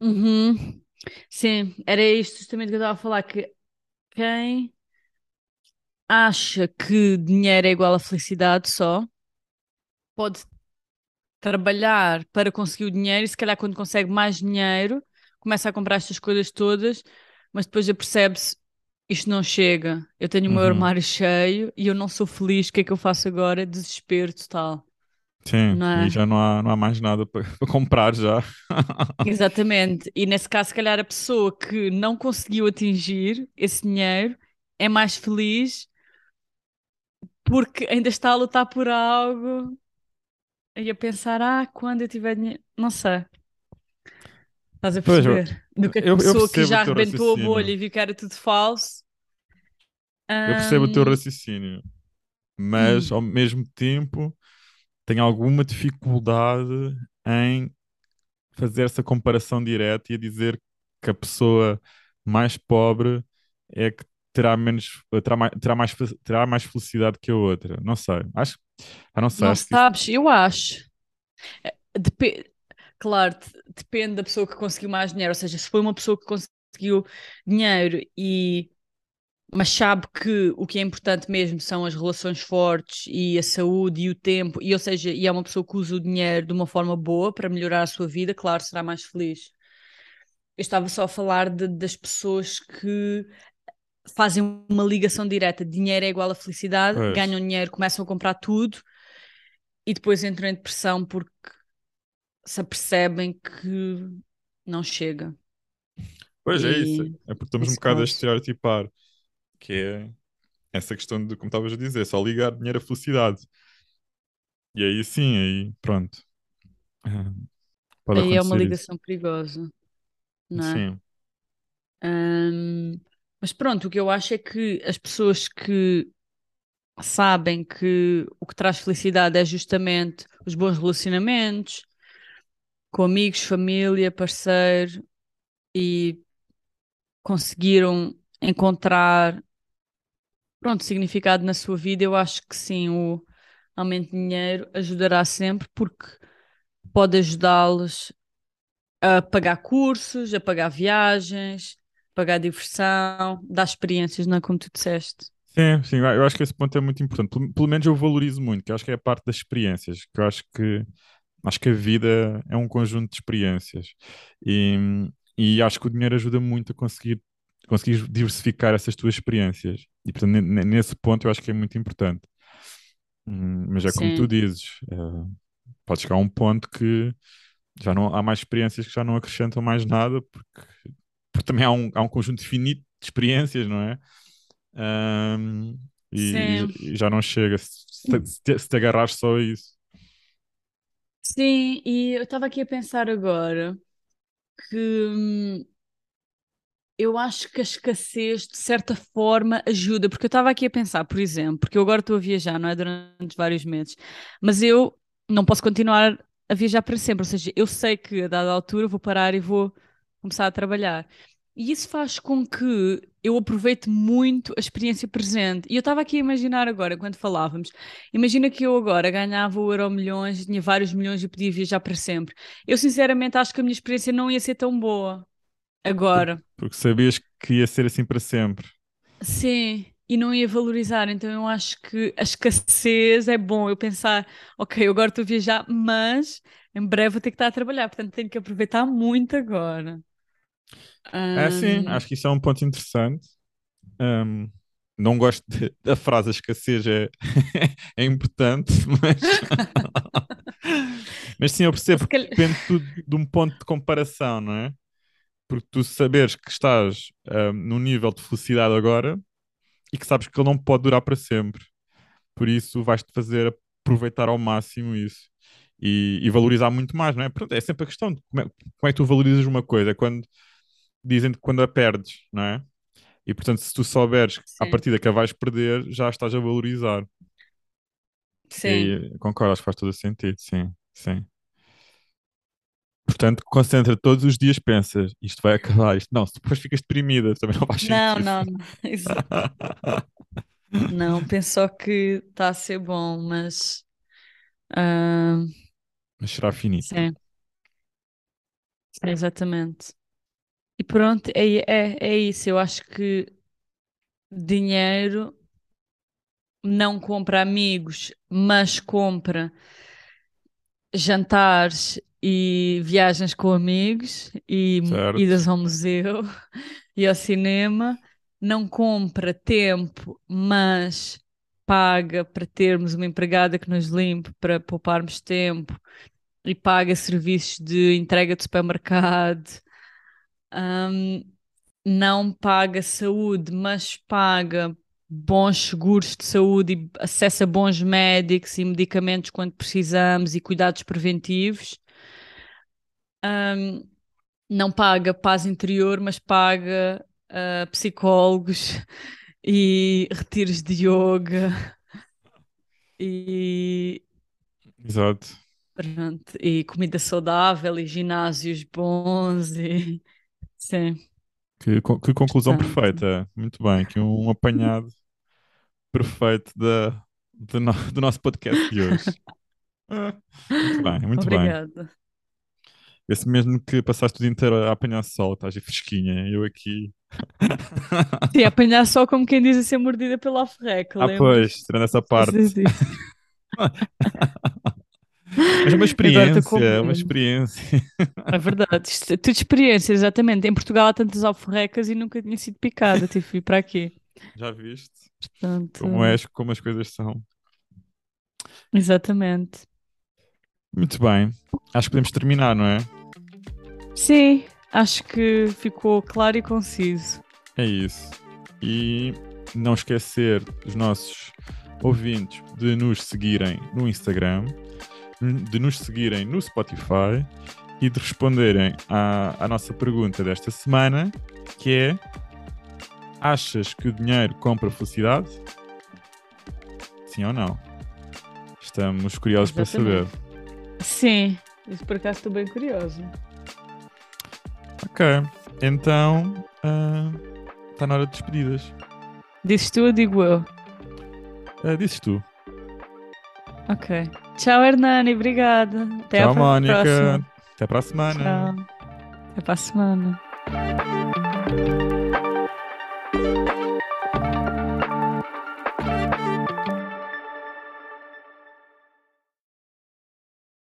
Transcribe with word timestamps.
Uhum. 0.00 0.82
Sim, 1.30 1.74
era 1.86 2.02
isto 2.02 2.38
justamente 2.38 2.68
que 2.70 2.74
eu 2.76 2.78
estava 2.78 2.94
a 2.94 2.96
falar, 2.96 3.22
que 3.22 3.52
quem 4.10 4.74
acha 6.08 6.68
que 6.68 7.16
dinheiro 7.16 7.66
é 7.66 7.70
igual 7.70 7.94
a 7.94 7.98
felicidade 7.98 8.68
só, 8.70 9.06
pode 10.14 10.44
trabalhar 11.40 12.24
para 12.32 12.52
conseguir 12.52 12.86
o 12.86 12.90
dinheiro 12.90 13.24
e 13.24 13.28
se 13.28 13.36
calhar 13.36 13.56
quando 13.56 13.76
consegue 13.76 14.10
mais 14.10 14.38
dinheiro, 14.38 15.02
começa 15.40 15.68
a 15.68 15.72
comprar 15.72 15.96
estas 15.96 16.18
coisas 16.18 16.50
todas, 16.50 17.02
mas 17.52 17.66
depois 17.66 17.88
apercebe-se, 17.88 18.56
isto 19.08 19.28
não 19.30 19.42
chega, 19.42 20.06
eu 20.20 20.28
tenho 20.28 20.50
o 20.50 20.54
meu 20.54 20.62
Uhum. 20.62 20.64
armário 20.64 21.02
cheio 21.02 21.72
e 21.76 21.86
eu 21.86 21.94
não 21.94 22.08
sou 22.08 22.26
feliz, 22.26 22.68
o 22.68 22.72
que 22.72 22.80
é 22.80 22.84
que 22.84 22.92
eu 22.92 22.96
faço 22.96 23.28
agora? 23.28 23.66
Desespero 23.66 24.32
total, 24.34 24.86
Sim, 25.46 25.78
não 25.78 25.86
é? 25.88 26.10
já 26.10 26.26
não 26.26 26.38
há, 26.38 26.62
não 26.62 26.70
há 26.70 26.76
mais 26.76 27.00
nada 27.00 27.24
para 27.26 27.42
comprar 27.70 28.14
já. 28.14 28.42
Exatamente. 29.24 30.10
E 30.14 30.26
nesse 30.26 30.48
caso, 30.48 30.70
se 30.70 30.74
calhar 30.74 30.98
a 30.98 31.04
pessoa 31.04 31.56
que 31.56 31.90
não 31.90 32.16
conseguiu 32.16 32.66
atingir 32.66 33.48
esse 33.56 33.82
dinheiro 33.82 34.36
é 34.78 34.88
mais 34.88 35.16
feliz 35.16 35.88
porque 37.44 37.86
ainda 37.90 38.08
está 38.08 38.30
a 38.30 38.34
lutar 38.36 38.66
por 38.68 38.88
algo 38.88 39.76
e 40.76 40.90
a 40.90 40.94
pensar, 40.94 41.42
ah, 41.42 41.66
quando 41.66 42.02
eu 42.02 42.08
tiver 42.08 42.34
dinheiro, 42.36 42.62
não 42.76 42.90
sei, 42.90 43.24
estás 44.76 44.96
a 44.96 45.02
Pois, 45.04 45.24
eu, 45.26 45.36
perceber? 45.36 45.62
Do 45.76 45.90
que 45.90 45.98
a 45.98 46.16
pessoa 46.16 46.48
que 46.48 46.64
já 46.64 46.80
arrebentou 46.80 47.32
a 47.34 47.36
bolha 47.36 47.70
e 47.72 47.76
viu 47.76 47.90
que 47.90 47.98
era 47.98 48.14
tudo 48.14 48.34
falso. 48.34 48.97
Eu 50.44 50.56
percebo 50.56 50.84
o 50.86 50.88
teu 50.88 51.04
raciocínio, 51.04 51.82
mas 52.58 53.12
ao 53.12 53.20
hum, 53.20 53.22
mesmo 53.22 53.64
tempo 53.74 54.36
tenho 55.06 55.22
alguma 55.24 55.64
dificuldade 55.64 56.96
em 57.26 57.72
fazer 58.52 58.84
essa 58.84 59.02
comparação 59.02 59.62
direta 59.62 60.12
e 60.12 60.16
a 60.16 60.18
dizer 60.18 60.60
que 61.02 61.10
a 61.10 61.14
pessoa 61.14 61.80
mais 62.24 62.56
pobre 62.56 63.24
é 63.72 63.90
que 63.90 64.04
terá 64.32 64.56
menos, 64.56 65.02
terá 65.24 65.36
mais, 65.36 65.52
terá 65.60 65.74
mais, 65.76 65.94
terá 66.24 66.46
mais 66.46 66.64
felicidade 66.64 67.18
que 67.20 67.30
a 67.30 67.36
outra. 67.36 67.78
Não 67.82 67.96
sei. 67.96 68.22
Acho, 68.34 68.58
ah, 69.14 69.20
não 69.22 69.30
sei, 69.30 69.48
não 69.48 69.52
acho 69.52 69.66
que 69.66 69.74
isso. 69.74 69.86
sabes? 69.88 70.08
Eu 70.08 70.28
acho. 70.28 70.84
Depe- 71.98 72.52
Claro, 72.98 73.34
de- 73.38 73.62
depende 73.76 74.16
da 74.16 74.24
pessoa 74.24 74.46
que 74.46 74.56
conseguiu 74.56 74.88
mais 74.90 75.12
dinheiro. 75.12 75.30
Ou 75.30 75.34
seja, 75.34 75.56
se 75.58 75.68
foi 75.70 75.80
uma 75.80 75.94
pessoa 75.94 76.18
que 76.18 76.26
conseguiu 76.26 77.06
dinheiro 77.46 78.00
e 78.16 78.70
mas 79.54 79.68
sabe 79.70 80.06
que 80.14 80.52
o 80.56 80.66
que 80.66 80.78
é 80.78 80.82
importante 80.82 81.30
mesmo 81.30 81.60
são 81.60 81.84
as 81.84 81.94
relações 81.94 82.40
fortes 82.40 83.04
e 83.08 83.38
a 83.38 83.42
saúde 83.42 84.02
e 84.02 84.10
o 84.10 84.14
tempo, 84.14 84.60
e 84.62 84.72
ou 84.74 84.78
seja, 84.78 85.10
e 85.10 85.26
é 85.26 85.32
uma 85.32 85.42
pessoa 85.42 85.64
que 85.66 85.76
usa 85.76 85.96
o 85.96 86.00
dinheiro 86.00 86.46
de 86.46 86.52
uma 86.52 86.66
forma 86.66 86.96
boa 86.96 87.32
para 87.32 87.48
melhorar 87.48 87.82
a 87.82 87.86
sua 87.86 88.06
vida, 88.08 88.34
claro, 88.34 88.62
será 88.62 88.82
mais 88.82 89.04
feliz. 89.04 89.52
Eu 90.56 90.62
estava 90.62 90.88
só 90.88 91.04
a 91.04 91.08
falar 91.08 91.48
de- 91.50 91.68
das 91.68 91.96
pessoas 91.96 92.58
que 92.60 93.24
fazem 94.16 94.42
uma 94.70 94.84
ligação 94.84 95.26
direta, 95.28 95.64
dinheiro 95.64 96.06
é 96.06 96.08
igual 96.10 96.30
a 96.30 96.34
felicidade, 96.34 97.02
Pois, 97.02 97.08
ganham 97.10 97.40
dinheiro, 97.40 97.70
começam 97.70 98.04
a 98.04 98.08
comprar 98.08 98.34
tudo 98.34 98.78
e 99.86 99.94
depois 99.94 100.22
entram 100.24 100.48
em 100.48 100.54
depressão 100.54 101.04
porque 101.04 101.30
se 102.46 102.60
apercebem 102.60 103.32
que 103.34 104.20
não 104.66 104.82
chega. 104.82 105.34
pois 106.44 106.64
é 106.64 106.78
isso. 106.78 107.02
E 107.02 107.16
É 107.26 107.34
porque 107.34 107.46
estamos 107.46 107.68
um 107.68 107.74
nesse 107.74 107.74
bocado 107.74 108.00
a 108.00 108.04
estereotipar, 108.04 108.90
que 109.58 109.72
é 109.74 110.10
essa 110.72 110.96
questão 110.96 111.24
de, 111.26 111.36
como 111.36 111.48
estavas 111.48 111.72
a 111.72 111.76
dizer, 111.76 112.04
só 112.06 112.22
ligar 112.22 112.52
dinheiro 112.56 112.78
à 112.78 112.82
felicidade. 112.82 113.42
E 114.74 114.84
aí 114.84 115.04
sim, 115.04 115.36
aí 115.36 115.72
pronto. 115.80 116.22
Pode 118.04 118.20
Aí 118.20 118.34
é 118.34 118.42
uma 118.42 118.56
acontecer 118.56 118.68
isso. 118.70 118.88
ligação 118.88 118.98
perigosa, 118.98 119.70
não 120.50 120.66
é? 120.66 120.82
Sim. 120.82 121.00
Hum, 122.02 123.00
mas 123.40 123.52
pronto, 123.52 123.88
o 123.88 123.90
que 123.90 123.98
eu 123.98 124.10
acho 124.10 124.34
é 124.34 124.38
que 124.38 124.80
as 124.86 124.98
pessoas 124.98 125.48
que 125.48 126.10
sabem 127.02 127.64
que 127.64 128.26
o 128.40 128.46
que 128.46 128.54
traz 128.54 128.78
felicidade 128.80 129.38
é 129.38 129.44
justamente 129.44 130.26
os 130.46 130.54
bons 130.54 130.78
relacionamentos 130.78 131.84
com 132.90 133.02
amigos, 133.04 133.42
família, 133.42 134.10
parceiro 134.10 135.04
e 135.74 136.20
conseguiram 137.22 138.14
encontrar, 138.40 139.42
pronto, 140.60 140.84
significado 140.84 141.44
na 141.44 141.54
sua 141.54 141.76
vida, 141.76 142.04
eu 142.04 142.14
acho 142.14 142.42
que 142.48 142.56
sim, 142.56 142.88
o 142.88 143.22
aumento 143.76 144.06
de 144.06 144.12
dinheiro 144.12 144.68
ajudará 144.74 145.24
sempre 145.24 145.68
porque 145.74 146.06
pode 146.92 147.18
ajudá-los 147.18 148.12
a 149.00 149.22
pagar 149.22 149.58
cursos, 149.58 150.34
a 150.34 150.40
pagar 150.40 150.68
viagens, 150.70 151.76
pagar 152.14 152.38
diversão, 152.38 153.40
dar 153.48 153.64
experiências, 153.64 154.26
não 154.26 154.38
é 154.38 154.40
como 154.40 154.58
tu 154.58 154.68
disseste. 154.74 155.26
Sim, 155.46 155.82
sim, 155.82 155.96
eu 155.96 156.24
acho 156.24 156.36
que 156.36 156.42
esse 156.42 156.54
ponto 156.54 156.76
é 156.78 156.80
muito 156.80 157.02
importante. 157.02 157.30
Pelo, 157.30 157.52
pelo 157.52 157.66
menos 157.68 157.86
eu 157.86 157.94
valorizo 157.94 158.40
muito, 158.40 158.64
que 158.64 158.70
eu 158.70 158.74
acho 158.76 158.84
que 158.84 158.90
é 158.90 158.94
a 158.94 158.98
parte 158.98 159.24
das 159.26 159.36
experiências, 159.36 160.04
que 160.14 160.20
eu 160.20 160.24
acho 160.26 160.44
que 160.54 160.84
acho 161.44 161.60
que 161.60 161.68
a 161.70 161.72
vida 161.72 162.42
é 162.50 162.56
um 162.56 162.68
conjunto 162.68 163.10
de 163.10 163.16
experiências. 163.16 163.94
E, 164.44 164.76
e 165.38 165.62
acho 165.62 165.80
que 165.80 165.86
o 165.86 165.90
dinheiro 165.90 166.14
ajuda 166.14 166.40
muito 166.40 166.72
a 166.72 166.74
conseguir 166.74 167.20
conseguir 167.68 168.08
diversificar 168.08 168.74
essas 168.74 168.96
tuas 168.96 169.14
experiências. 169.16 169.86
E 170.06 170.12
portanto, 170.12 170.32
ne- 170.32 170.42
ne- 170.42 170.64
nesse 170.64 170.96
ponto 170.96 171.26
eu 171.26 171.32
acho 171.32 171.42
que 171.42 171.50
é 171.52 171.54
muito 171.54 171.78
importante. 171.78 172.22
Hum, 173.26 173.66
Mas 173.70 173.84
é 173.84 173.92
como 173.92 174.10
tu 174.12 174.26
Sim, 174.26 174.26
dizes, 174.26 174.78
eh, 174.90 174.96
pode 175.86 176.02
chegar 176.02 176.16
a 176.16 176.18
um 176.18 176.28
ponto 176.28 176.68
que 176.70 177.14
já 177.82 177.94
não 177.94 178.14
há 178.14 178.22
mais 178.22 178.40
experiências 178.40 178.86
que 178.86 178.92
já 178.94 179.04
não 179.04 179.16
acrescentam 179.16 179.62
mais 179.62 179.86
nada, 179.86 180.22
porque, 180.22 180.48
porque 181.32 181.46
também 181.46 181.64
há 181.64 181.70
um, 181.72 181.90
há 181.94 182.02
um 182.02 182.08
conjunto 182.08 182.44
finito 182.46 182.80
de 183.00 183.06
experiências, 183.06 183.68
não 183.68 183.80
é? 183.82 183.98
Ahm, 184.76 185.76
e, 186.12 186.66
sim, 186.66 186.74
e 186.80 186.96
já 186.96 187.10
não 187.10 187.22
chega 187.22 187.58
se, 187.58 187.84
se, 187.88 188.20
se 188.24 188.42
te, 188.44 188.58
se 188.60 188.68
te 188.68 188.76
agarrares 188.78 189.16
só 189.16 189.36
a 189.36 189.42
isso. 189.42 189.74
sim, 191.22 191.82
e 191.84 192.14
eu 192.16 192.22
estava 192.24 192.46
aqui 192.46 192.60
a 192.60 192.66
pensar 192.66 193.08
agora 193.10 193.78
que 194.70 194.76
hum, 195.08 195.66
eu 196.98 197.16
acho 197.16 197.50
que 197.52 197.60
a 197.60 197.62
escassez, 197.62 198.46
de 198.48 198.56
certa 198.58 198.94
forma, 198.96 199.62
ajuda, 199.66 200.08
porque 200.08 200.26
eu 200.26 200.28
estava 200.28 200.50
aqui 200.50 200.66
a 200.66 200.70
pensar, 200.70 201.04
por 201.04 201.20
exemplo, 201.20 201.58
porque 201.60 201.78
eu 201.78 201.82
agora 201.82 202.00
estou 202.00 202.16
a 202.16 202.18
viajar, 202.18 202.58
não 202.58 202.68
é? 202.68 202.74
Durante 202.74 203.36
vários 203.36 203.64
meses, 203.64 203.96
mas 204.42 204.62
eu 204.62 204.98
não 205.28 205.44
posso 205.44 205.62
continuar 205.62 206.18
a 206.48 206.54
viajar 206.54 206.82
para 206.82 206.96
sempre, 206.96 207.22
ou 207.22 207.24
seja, 207.30 207.52
eu 207.54 207.66
sei 207.66 207.96
que 207.96 208.22
a 208.22 208.28
dada 208.28 208.50
altura 208.50 208.88
vou 208.88 208.98
parar 208.98 209.34
e 209.34 209.40
vou 209.40 209.72
começar 210.20 210.46
a 210.46 210.50
trabalhar. 210.50 211.06
E 211.56 211.72
isso 211.72 211.88
faz 211.88 212.18
com 212.20 212.46
que 212.46 213.00
eu 213.22 213.36
aproveite 213.36 213.88
muito 213.90 214.54
a 214.56 214.60
experiência 214.60 215.08
presente. 215.08 215.66
E 215.70 215.74
eu 215.76 215.80
estava 215.80 216.00
aqui 216.00 216.16
a 216.16 216.20
imaginar 216.20 216.68
agora, 216.68 216.96
quando 216.96 217.16
falávamos, 217.16 217.70
imagina 218.12 218.48
que 218.50 218.64
eu 218.64 218.76
agora 218.76 219.10
ganhava 219.10 219.60
o 219.60 219.72
Euro 219.72 219.90
milhões, 219.90 220.46
tinha 220.46 220.60
vários 220.62 220.92
milhões 220.94 221.22
e 221.22 221.28
podia 221.28 221.50
viajar 221.52 221.80
para 221.80 221.94
sempre. 221.94 222.34
Eu 222.66 222.78
sinceramente 222.78 223.36
acho 223.36 223.52
que 223.52 223.60
a 223.60 223.64
minha 223.64 223.72
experiência 223.72 224.12
não 224.12 224.30
ia 224.30 224.40
ser 224.40 224.54
tão 224.54 224.78
boa 224.78 225.27
agora. 225.84 226.42
porque 226.56 226.76
sabias 226.76 227.18
que 227.40 227.54
ia 227.54 227.66
ser 227.66 227.86
assim 227.86 228.04
para 228.04 228.20
sempre. 228.20 228.66
Sim, 229.22 229.86
e 230.08 230.16
não 230.16 230.34
ia 230.34 230.46
valorizar. 230.46 231.08
Então 231.08 231.30
eu 231.30 231.46
acho 231.46 231.80
que 231.82 232.14
a 232.16 232.22
escassez 232.22 233.28
é 233.28 233.36
bom. 233.36 233.68
Eu 233.68 233.76
pensar, 233.76 234.26
ok, 234.56 234.86
agora 234.88 235.08
estou 235.08 235.22
a 235.22 235.26
viajar, 235.26 235.66
mas 235.68 236.40
em 236.74 236.86
breve 236.86 237.10
vou 237.14 237.20
ter 237.20 237.30
que 237.30 237.34
estar 237.34 237.48
a 237.48 237.52
trabalhar, 237.52 237.88
portanto 237.88 238.12
tenho 238.14 238.30
que 238.30 238.38
aproveitar 238.38 238.86
muito 238.86 239.36
agora. 239.36 240.00
É 241.34 241.50
sim, 241.50 241.82
acho 241.86 242.06
que 242.08 242.14
isso 242.14 242.26
é 242.26 242.30
um 242.30 242.40
ponto 242.40 242.64
interessante. 242.64 243.28
Ahm, 244.00 244.48
não 244.98 245.18
gosto 245.18 245.44
de- 245.48 245.74
da 245.84 245.96
frase 245.96 246.28
a 246.30 246.32
escassez 246.32 246.86
é, 246.86 247.08
é 247.96 248.04
importante, 248.04 248.72
mas, 249.02 249.40
mas 251.38 251.52
sim, 251.52 251.64
eu 251.64 251.70
percebo 251.72 252.06
que 252.08 252.16
depende 252.36 252.58
tudo 252.66 252.86
de 253.06 253.16
um 253.16 253.24
ponto 253.26 253.58
de 253.58 253.64
comparação, 253.64 254.40
não 254.40 254.52
é? 254.54 254.72
Porque 255.48 255.66
tu 255.70 255.84
saberes 255.84 256.36
que 256.36 256.50
estás 256.50 257.08
ahm, 257.30 257.52
num 257.68 257.78
nível 257.78 258.12
de 258.12 258.22
felicidade 258.22 258.74
agora 258.74 259.18
e 259.92 259.98
que 259.98 260.06
sabes 260.06 260.28
que 260.28 260.40
ele 260.40 260.48
não 260.50 260.58
pode 260.58 260.84
durar 260.84 261.02
para 261.02 261.16
sempre. 261.16 261.64
Por 262.34 262.48
isso 262.48 262.82
vais-te 262.84 263.12
fazer 263.14 263.54
aproveitar 263.84 264.28
ao 264.28 264.38
máximo 264.38 264.94
isso 264.96 265.28
e, 265.80 266.20
e 266.22 266.30
valorizar 266.30 266.70
muito 266.70 266.96
mais, 266.96 267.16
não 267.16 267.24
é? 267.24 267.28
Pronto, 267.30 267.52
é 267.54 267.60
sempre 267.60 267.84
a 267.84 267.86
questão 267.86 268.12
de 268.14 268.22
como 268.30 268.42
é, 268.42 268.44
como 268.44 268.88
é 268.90 268.92
que 268.92 268.96
tu 268.96 269.04
valorizas 269.06 269.46
uma 269.46 269.62
coisa. 269.62 269.90
É 269.92 269.94
quando 269.94 270.26
dizem 271.04 271.32
que 271.32 271.38
quando 271.40 271.62
a 271.62 271.68
perdes, 271.68 272.14
não 272.32 272.42
é? 272.42 272.62
E 273.26 273.34
portanto, 273.34 273.60
se 273.60 273.74
tu 273.74 273.84
souberes 273.84 274.40
à 274.60 274.66
Sim, 274.66 274.66
partida 274.66 274.98
que 274.98 275.08
a 275.08 275.12
vais 275.12 275.32
perder, 275.32 275.84
já 275.92 276.08
estás 276.10 276.34
a 276.34 276.40
valorizar. 276.40 277.04
E 278.64 278.70
sim. 278.70 278.98
aí 279.02 279.18
concordo, 279.18 279.52
acho 279.52 279.62
que 279.62 279.64
faz 279.66 279.76
todo 279.76 279.88
o 279.90 279.92
sentido, 279.92 280.36
sim, 280.38 280.72
sim. 280.94 281.26
Portanto, 283.08 283.42
concentra 283.46 283.96
todos 283.96 284.24
os 284.24 284.38
dias, 284.38 284.58
pensas, 284.58 285.12
isto 285.22 285.40
vai 285.42 285.54
acabar, 285.54 285.96
isto 285.96 286.10
não, 286.12 286.26
se 286.26 286.34
depois 286.34 286.60
ficas 286.60 286.80
deprimida, 286.82 287.34
também 287.34 287.56
não 287.58 287.66
faz 287.66 287.82
Não, 287.82 288.18
sentido. 288.18 288.20
não, 288.20 288.44
não. 288.44 288.66
Exato. 288.84 289.28
Não, 290.90 291.24
penso 291.24 291.68
que 291.70 292.22
está 292.30 292.48
a 292.48 292.54
ser 292.54 292.78
bom, 292.78 293.18
mas 293.22 293.84
ah, 294.76 295.38
Mas 296.20 296.30
será 296.30 296.52
finito. 296.52 296.94
sim, 296.94 297.14
sim, 298.92 299.10
exatamente. 299.10 299.92
E 300.78 300.84
pronto, 300.84 301.30
é, 301.36 301.58
é, 301.68 301.98
é 302.00 302.18
isso. 302.18 302.50
Eu 302.50 302.58
acho 302.58 302.84
que 302.86 303.26
dinheiro 304.30 305.34
não 306.64 306.98
compra 307.00 307.42
amigos, 307.42 308.12
mas 308.30 308.78
compra 308.80 309.52
jantares 310.94 311.98
e 312.22 312.80
viagens 312.84 313.34
com 313.34 313.52
amigos 313.52 314.32
e 314.48 314.82
Certo? 314.82 315.20
idas 315.22 315.48
ao 315.48 315.56
museu 315.56 316.22
e 316.96 317.06
ao 317.06 317.14
cinema. 317.14 317.98
Não 318.40 318.68
compra 318.68 319.34
tempo, 319.34 320.20
mas 320.28 321.18
paga 321.66 322.24
para 322.24 322.46
termos 322.46 322.94
uma 322.94 323.06
empregada 323.06 323.58
que 323.58 323.68
nos 323.70 323.88
limpe, 323.88 324.32
para 324.40 324.60
pouparmos 324.60 325.20
tempo 325.20 325.78
e 326.44 326.54
paga 326.54 326.96
serviços 326.96 327.58
de 327.58 327.96
entrega 327.96 328.36
de 328.36 328.42
supermercado. 328.44 329.48
Ahm, 330.50 331.22
não 331.84 332.32
paga 332.32 332.82
saúde, 332.82 333.52
mas 333.52 333.96
paga 333.96 334.76
bons 335.08 335.58
seguros 335.70 336.16
de 336.16 336.24
saúde 336.24 336.74
e 336.74 336.90
acesso 337.00 337.44
a 337.44 337.46
bons 337.46 337.82
médicos 337.82 338.56
e 338.58 338.64
medicamentos 338.64 339.30
quando 339.30 339.52
precisamos 339.54 340.34
e 340.34 340.40
cuidados 340.40 340.82
preventivos. 340.82 341.78
Ahm, 343.22 343.82
não 344.50 344.72
paga 344.72 345.14
paz 345.14 345.46
interior, 345.46 346.00
mas 346.00 346.18
paga 346.18 347.04
ah, 347.30 347.66
psicólogos 347.72 348.74
e 349.44 350.08
retiros 350.12 350.62
de 350.62 350.86
yoga 350.86 351.50
e, 352.98 354.02
Exato. 354.84 355.28
pronto, 355.74 356.32
e 356.40 356.64
comida 356.64 356.98
saudável 356.98 357.78
e 357.78 357.86
ginásios 357.86 358.64
bons 358.64 359.52
e 359.56 360.02
sim, 360.58 360.96
Que, 361.60 361.80
que 361.82 362.14
conclusão 362.14 362.56
portanto, 362.56 362.56
perfeita. 362.56 363.28
Muito 363.36 363.62
bem, 363.62 363.80
aqui 363.82 363.98
um 364.00 364.30
apanhado 364.30 364.88
perfeito 365.92 366.52
da, 366.56 366.90
do, 367.32 367.60
no- 367.60 367.72
do 367.92 368.00
nosso 368.00 368.20
podcast 368.20 368.66
de 368.70 368.82
hoje. 368.82 369.18
Muito 370.60 370.80
bem, 370.82 371.00
muito 371.06 371.28
bem. 371.28 371.56
obrigada. 371.56 371.90
Esse 373.08 373.26
mesmo 373.26 373.58
que 373.58 373.80
passaste 373.80 374.18
o 374.18 374.20
dia 374.20 374.30
inteiro 374.30 374.56
a 374.64 374.72
apanhar 374.72 375.02
sol, 375.02 375.32
estás 375.32 375.56
aí 375.56 375.62
fresquinha, 375.62 376.28
eu 376.28 376.44
aqui. 376.44 376.92
Sim, 378.36 378.44
apanhar 378.44 378.86
só 378.86 379.06
como 379.06 379.24
quem 379.24 379.42
diz 379.42 379.56
a 379.56 379.62
ser 379.62 379.78
mordida 379.78 380.18
pela 380.18 380.46
ferreca, 380.46 381.02
Ah, 381.02 381.16
pois, 381.16 381.54
tirando 381.62 381.84
essa 381.84 382.02
parte. 382.02 382.36
Mas 385.64 385.72
é 385.72 385.76
uma 385.76 385.84
experiência, 385.86 386.58
é 386.58 386.80
uma 386.80 386.92
experiência. 386.92 387.82
É 388.26 388.38
verdade, 388.38 388.90
é 389.10 389.16
tudo 389.16 389.34
experiência, 389.34 389.92
exatamente. 389.92 390.46
Em 390.46 390.52
Portugal 390.54 390.88
há 390.88 390.92
tantas 390.92 391.24
alforrecas 391.24 391.88
e 391.88 391.94
nunca 391.94 392.20
tinha 392.20 392.36
sido 392.36 392.58
picada, 392.58 393.06
tive 393.06 393.24
que 393.24 393.32
vir 393.32 393.42
para 393.42 393.58
aqui. 393.58 393.92
Já 394.36 394.50
viste 394.50 394.90
como 395.80 396.02
Portanto, 396.02 396.04
és, 396.04 396.26
como 396.26 396.52
as 396.52 396.60
coisas 396.60 396.88
são. 396.92 397.22
exatamente. 398.72 399.66
Muito 400.76 400.98
bem, 401.00 401.30
acho 401.74 401.88
que 401.88 401.92
podemos 401.92 402.10
terminar, 402.10 402.54
não 402.54 402.66
é? 402.66 402.97
Sim, 403.98 404.44
acho 404.72 405.02
que 405.02 405.48
ficou 405.58 406.00
claro 406.00 406.38
e 406.38 406.42
conciso. 406.42 407.20
É 407.56 407.64
isso. 407.64 408.10
E 408.62 409.12
não 409.54 409.74
esquecer 409.74 410.42
os 410.64 410.76
nossos 410.76 411.32
ouvintes 411.82 412.40
de 412.56 412.76
nos 412.76 413.02
seguirem 413.02 413.60
no 413.74 413.88
Instagram, 413.88 414.46
de 415.20 415.58
nos 415.58 415.80
seguirem 415.80 416.24
no 416.24 416.40
Spotify 416.40 417.26
e 417.80 417.90
de 417.90 417.98
responderem 417.98 418.72
à, 418.88 419.34
à 419.44 419.48
nossa 419.48 419.74
pergunta 419.74 420.22
desta 420.22 420.52
semana, 420.52 421.10
que 421.58 421.74
é: 421.74 421.98
achas 423.20 423.74
que 423.74 423.88
o 423.88 423.92
dinheiro 423.92 424.32
compra 424.36 424.70
felicidade? 424.70 425.28
Sim 427.06 427.24
ou 427.24 427.32
não? 427.32 427.58
Estamos 428.62 429.18
curiosos 429.18 429.50
para 429.50 429.64
saber. 429.64 430.02
Exatamente. 430.02 430.84
Sim, 430.84 431.38
isso 431.66 431.84
por 431.84 431.96
acaso 431.96 432.20
estou 432.20 432.32
bem 432.32 432.46
curiosa. 432.46 433.02
Ok, 434.98 435.22
então 435.62 436.34
está 437.72 437.86
na 437.86 437.94
hora 437.94 438.06
de 438.06 438.10
despedidas. 438.10 438.74
Dizes 439.44 439.70
tu 439.70 439.82
ou 439.84 439.92
digo 439.92 440.24
eu? 440.24 440.44
Ah, 441.62 441.76
dizes 441.76 442.00
tu. 442.00 442.20
Ok. 443.68 444.10
Tchau, 444.36 444.60
Hernani, 444.60 445.14
obrigada. 445.14 445.86
Até 446.04 446.22
Tchau, 446.22 446.30
à 446.30 446.34
Mónica. 446.34 446.82
próxima. 446.82 447.26
Até 447.54 447.66
para 447.68 447.78
a 447.78 447.82
semana. 447.82 448.54
Tchau. 448.56 448.66
Até 449.30 449.40
para 449.40 449.54
a 449.54 449.56
semana. 449.56 450.20